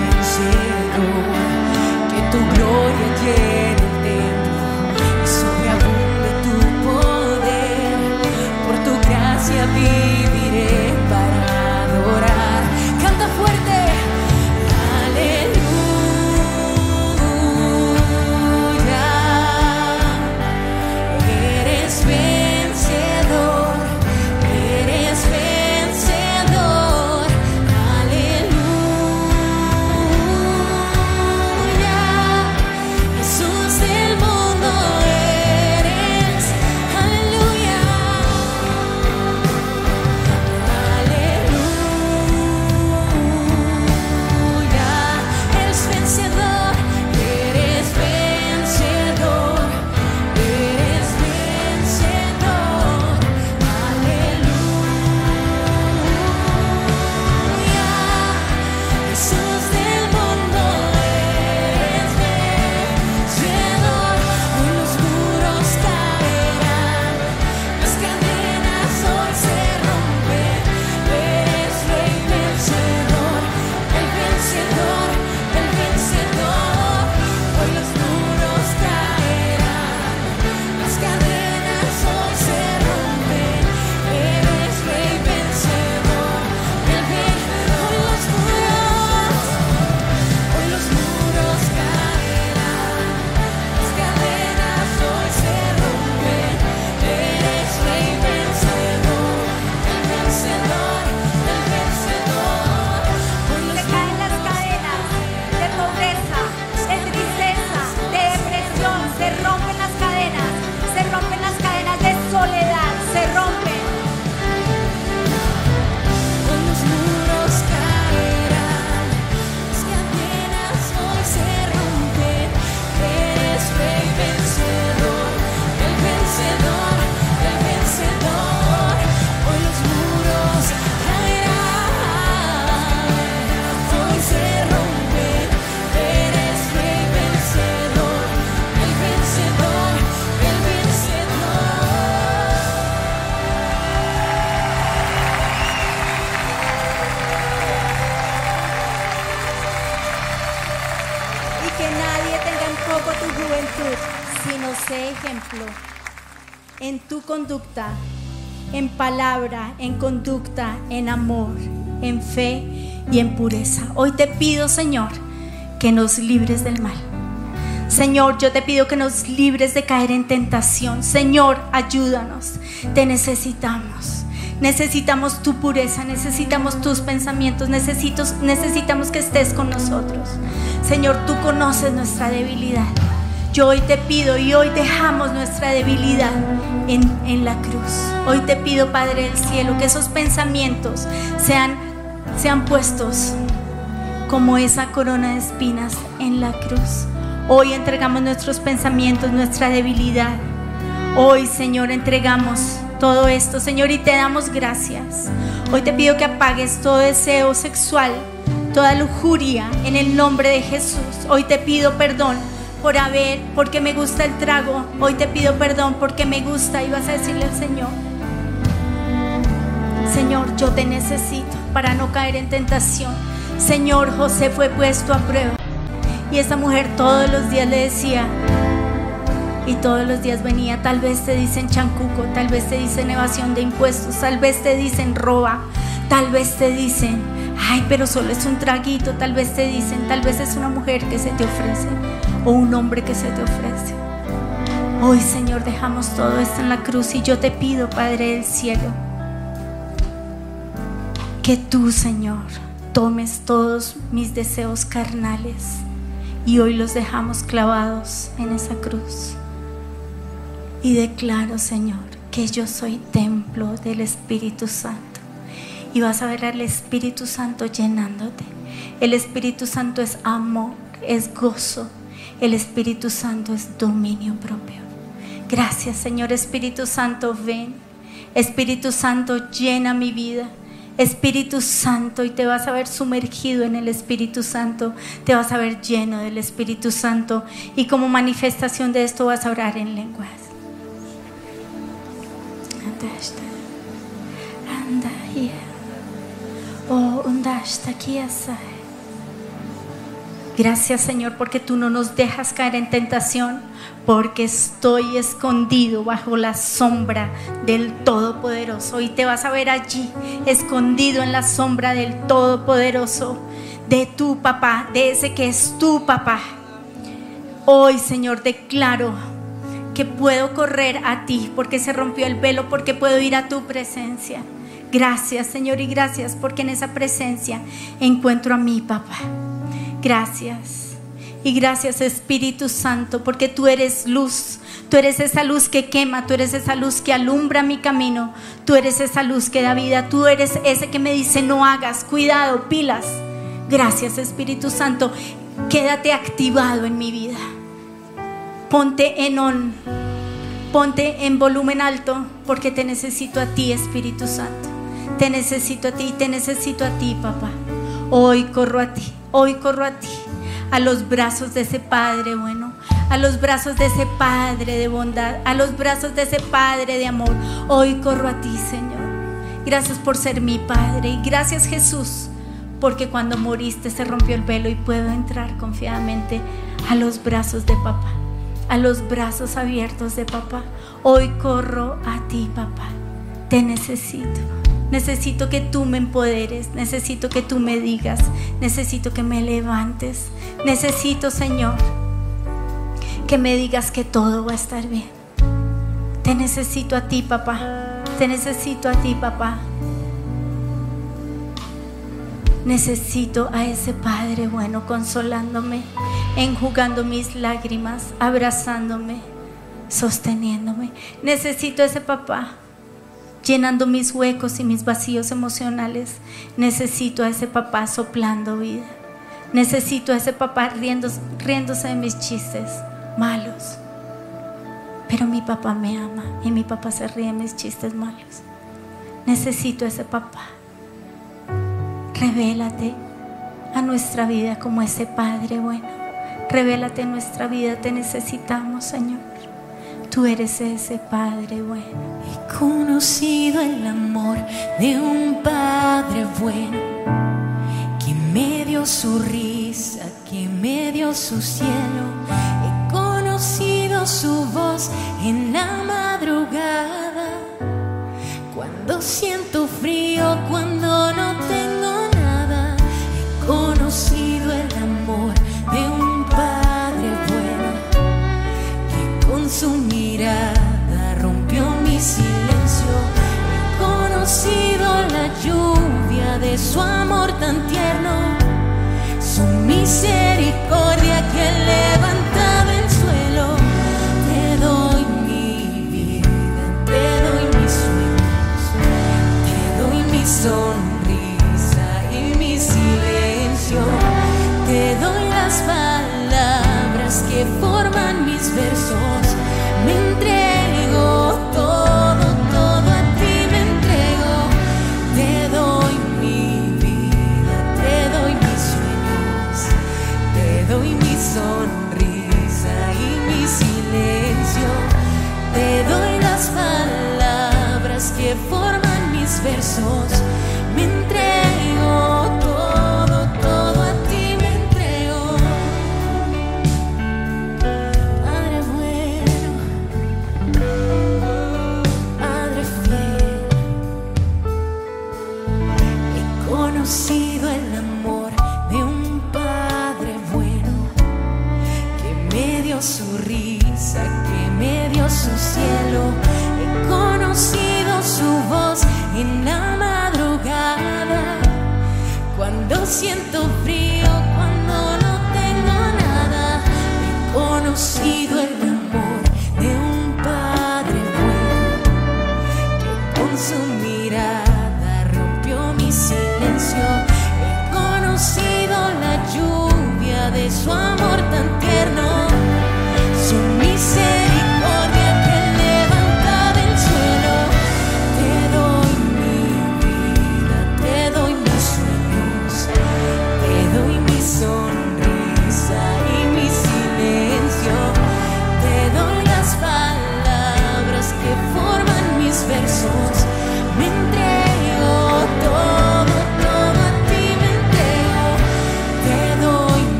[158.73, 161.55] en palabra, en conducta, en amor,
[162.01, 162.63] en fe
[163.11, 163.83] y en pureza.
[163.95, 165.09] Hoy te pido, Señor,
[165.79, 166.95] que nos libres del mal.
[167.87, 171.03] Señor, yo te pido que nos libres de caer en tentación.
[171.03, 172.53] Señor, ayúdanos.
[172.95, 174.25] Te necesitamos.
[174.59, 180.29] Necesitamos tu pureza, necesitamos tus pensamientos, necesitos, necesitamos que estés con nosotros.
[180.87, 182.87] Señor, tú conoces nuestra debilidad.
[183.53, 186.31] Yo hoy te pido y hoy dejamos nuestra debilidad
[186.87, 188.11] en, en, la cruz.
[188.25, 191.75] Hoy te pido, Padre del Cielo, que esos pensamientos sean,
[192.35, 193.35] sean puestos
[194.27, 197.05] como esa corona de espinas en la cruz.
[197.47, 200.35] Hoy entregamos nuestros pensamientos, nuestra debilidad.
[201.15, 205.29] Hoy, Señor, entregamos todo esto, Señor, y te damos gracias.
[205.71, 208.13] Hoy te pido que apagues todo deseo sexual,
[208.73, 211.27] toda lujuria en el nombre de Jesús.
[211.29, 212.52] Hoy te pido perdón
[212.83, 214.85] por haber, porque me gusta el trago.
[214.99, 217.87] Hoy te pido perdón porque me gusta y vas a decirle al Señor,
[220.13, 223.13] Señor, yo te necesito para no caer en tentación.
[223.57, 225.53] Señor, José fue puesto a prueba.
[226.29, 228.27] Y esa mujer todos los días le decía,
[229.65, 233.55] y todos los días venía, tal vez te dicen chancuco, tal vez te dicen evasión
[233.55, 235.61] de impuestos, tal vez te dicen roba,
[236.09, 237.21] tal vez te dicen,
[237.59, 241.03] ay, pero solo es un traguito, tal vez te dicen, tal vez es una mujer
[241.05, 241.87] que se te ofrece
[242.45, 243.95] o un hombre que se te ofrece.
[245.01, 248.93] Hoy, Señor, dejamos todo esto en la cruz y yo te pido, Padre del cielo,
[251.41, 252.45] que tú, Señor,
[252.93, 255.79] tomes todos mis deseos carnales
[256.45, 259.35] y hoy los dejamos clavados en esa cruz.
[260.81, 261.99] Y declaro, Señor,
[262.31, 265.12] que yo soy templo del Espíritu Santo.
[265.93, 268.43] Y vas a ver al Espíritu Santo llenándote.
[268.99, 270.71] El Espíritu Santo es amor,
[271.05, 271.89] es gozo,
[272.41, 274.81] el Espíritu Santo es dominio propio.
[275.49, 277.75] Gracias Señor Espíritu Santo, ven.
[278.33, 280.49] Espíritu Santo, llena mi vida.
[280.97, 285.57] Espíritu Santo y te vas a ver sumergido en el Espíritu Santo, te vas a
[285.57, 287.43] ver lleno del Espíritu Santo
[287.75, 290.29] y como manifestación de esto vas a orar en lenguas.
[294.69, 295.09] Anda,
[296.89, 297.23] Oh,
[297.87, 298.19] aquí
[300.57, 303.61] Gracias Señor porque tú no nos dejas caer en tentación,
[304.05, 307.29] porque estoy escondido bajo la sombra
[307.65, 309.01] del Todopoderoso.
[309.01, 310.11] Y te vas a ver allí,
[310.45, 313.39] escondido en la sombra del Todopoderoso,
[313.89, 316.39] de tu papá, de ese que es tu papá.
[317.65, 319.13] Hoy Señor declaro
[319.95, 323.63] que puedo correr a ti porque se rompió el velo, porque puedo ir a tu
[323.63, 324.41] presencia.
[324.93, 327.59] Gracias Señor y gracias porque en esa presencia
[327.99, 329.17] encuentro a mi papá.
[330.03, 330.91] Gracias.
[331.43, 334.59] Y gracias Espíritu Santo, porque tú eres luz.
[334.89, 338.33] Tú eres esa luz que quema, tú eres esa luz que alumbra mi camino,
[338.65, 342.03] tú eres esa luz que da vida, tú eres ese que me dice no hagas,
[342.03, 343.07] cuidado, pilas.
[343.69, 345.11] Gracias Espíritu Santo,
[345.69, 347.39] quédate activado en mi vida.
[348.69, 349.73] Ponte en on,
[350.71, 354.72] ponte en volumen alto, porque te necesito a ti Espíritu Santo.
[355.17, 357.49] Te necesito a ti, te necesito a ti papá.
[358.09, 359.13] Hoy corro a ti.
[359.35, 360.07] Hoy corro a ti,
[360.69, 362.71] a los brazos de ese Padre bueno,
[363.09, 367.07] a los brazos de ese Padre de bondad, a los brazos de ese Padre de
[367.07, 367.35] amor.
[367.67, 369.01] Hoy corro a ti, Señor.
[369.65, 372.27] Gracias por ser mi Padre y gracias Jesús,
[372.79, 376.39] porque cuando moriste se rompió el velo y puedo entrar confiadamente
[376.87, 378.13] a los brazos de papá,
[378.69, 380.61] a los brazos abiertos de papá.
[381.01, 382.89] Hoy corro a ti, papá.
[383.49, 384.62] Te necesito.
[384.93, 388.19] Necesito que tú me empoderes, necesito que tú me digas,
[388.61, 390.27] necesito que me levantes,
[390.65, 391.73] necesito, Señor,
[393.25, 395.09] que me digas que todo va a estar bien.
[396.21, 398.03] Te necesito a ti, papá.
[398.19, 399.57] Te necesito a ti, papá.
[402.63, 405.81] Necesito a ese Padre bueno consolándome,
[406.37, 409.21] enjugando mis lágrimas, abrazándome,
[409.87, 410.91] sosteniéndome.
[411.23, 412.57] Necesito a ese papá
[413.43, 416.15] llenando mis huecos y mis vacíos emocionales.
[416.57, 418.85] Necesito a ese papá soplando vida.
[419.51, 422.71] Necesito a ese papá riéndose, riéndose de mis chistes
[423.17, 423.77] malos.
[425.07, 428.41] Pero mi papá me ama y mi papá se ríe de mis chistes malos.
[429.25, 430.47] Necesito a ese papá.
[432.15, 432.95] Revélate
[433.75, 435.87] a nuestra vida como ese Padre bueno.
[436.49, 439.32] Revélate en nuestra vida, te necesitamos, Señor.
[440.13, 442.21] Tú eres ese Padre bueno.
[442.29, 444.37] He conocido el amor
[444.79, 446.77] de un Padre bueno
[447.97, 452.05] que me dio su risa, que me dio su cielo.
[452.63, 454.91] He conocido su voz
[455.23, 457.29] en la madrugada.
[458.53, 462.77] Cuando siento frío, cuando no tengo nada.
[463.17, 464.32] He conocido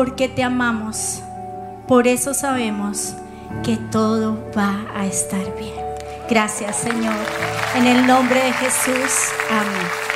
[0.00, 1.20] porque te amamos.
[1.86, 3.12] Por eso sabemos
[3.62, 5.74] que todo va a estar bien.
[6.26, 7.12] Gracias Señor.
[7.76, 9.28] En el nombre de Jesús.
[9.50, 10.09] Amén.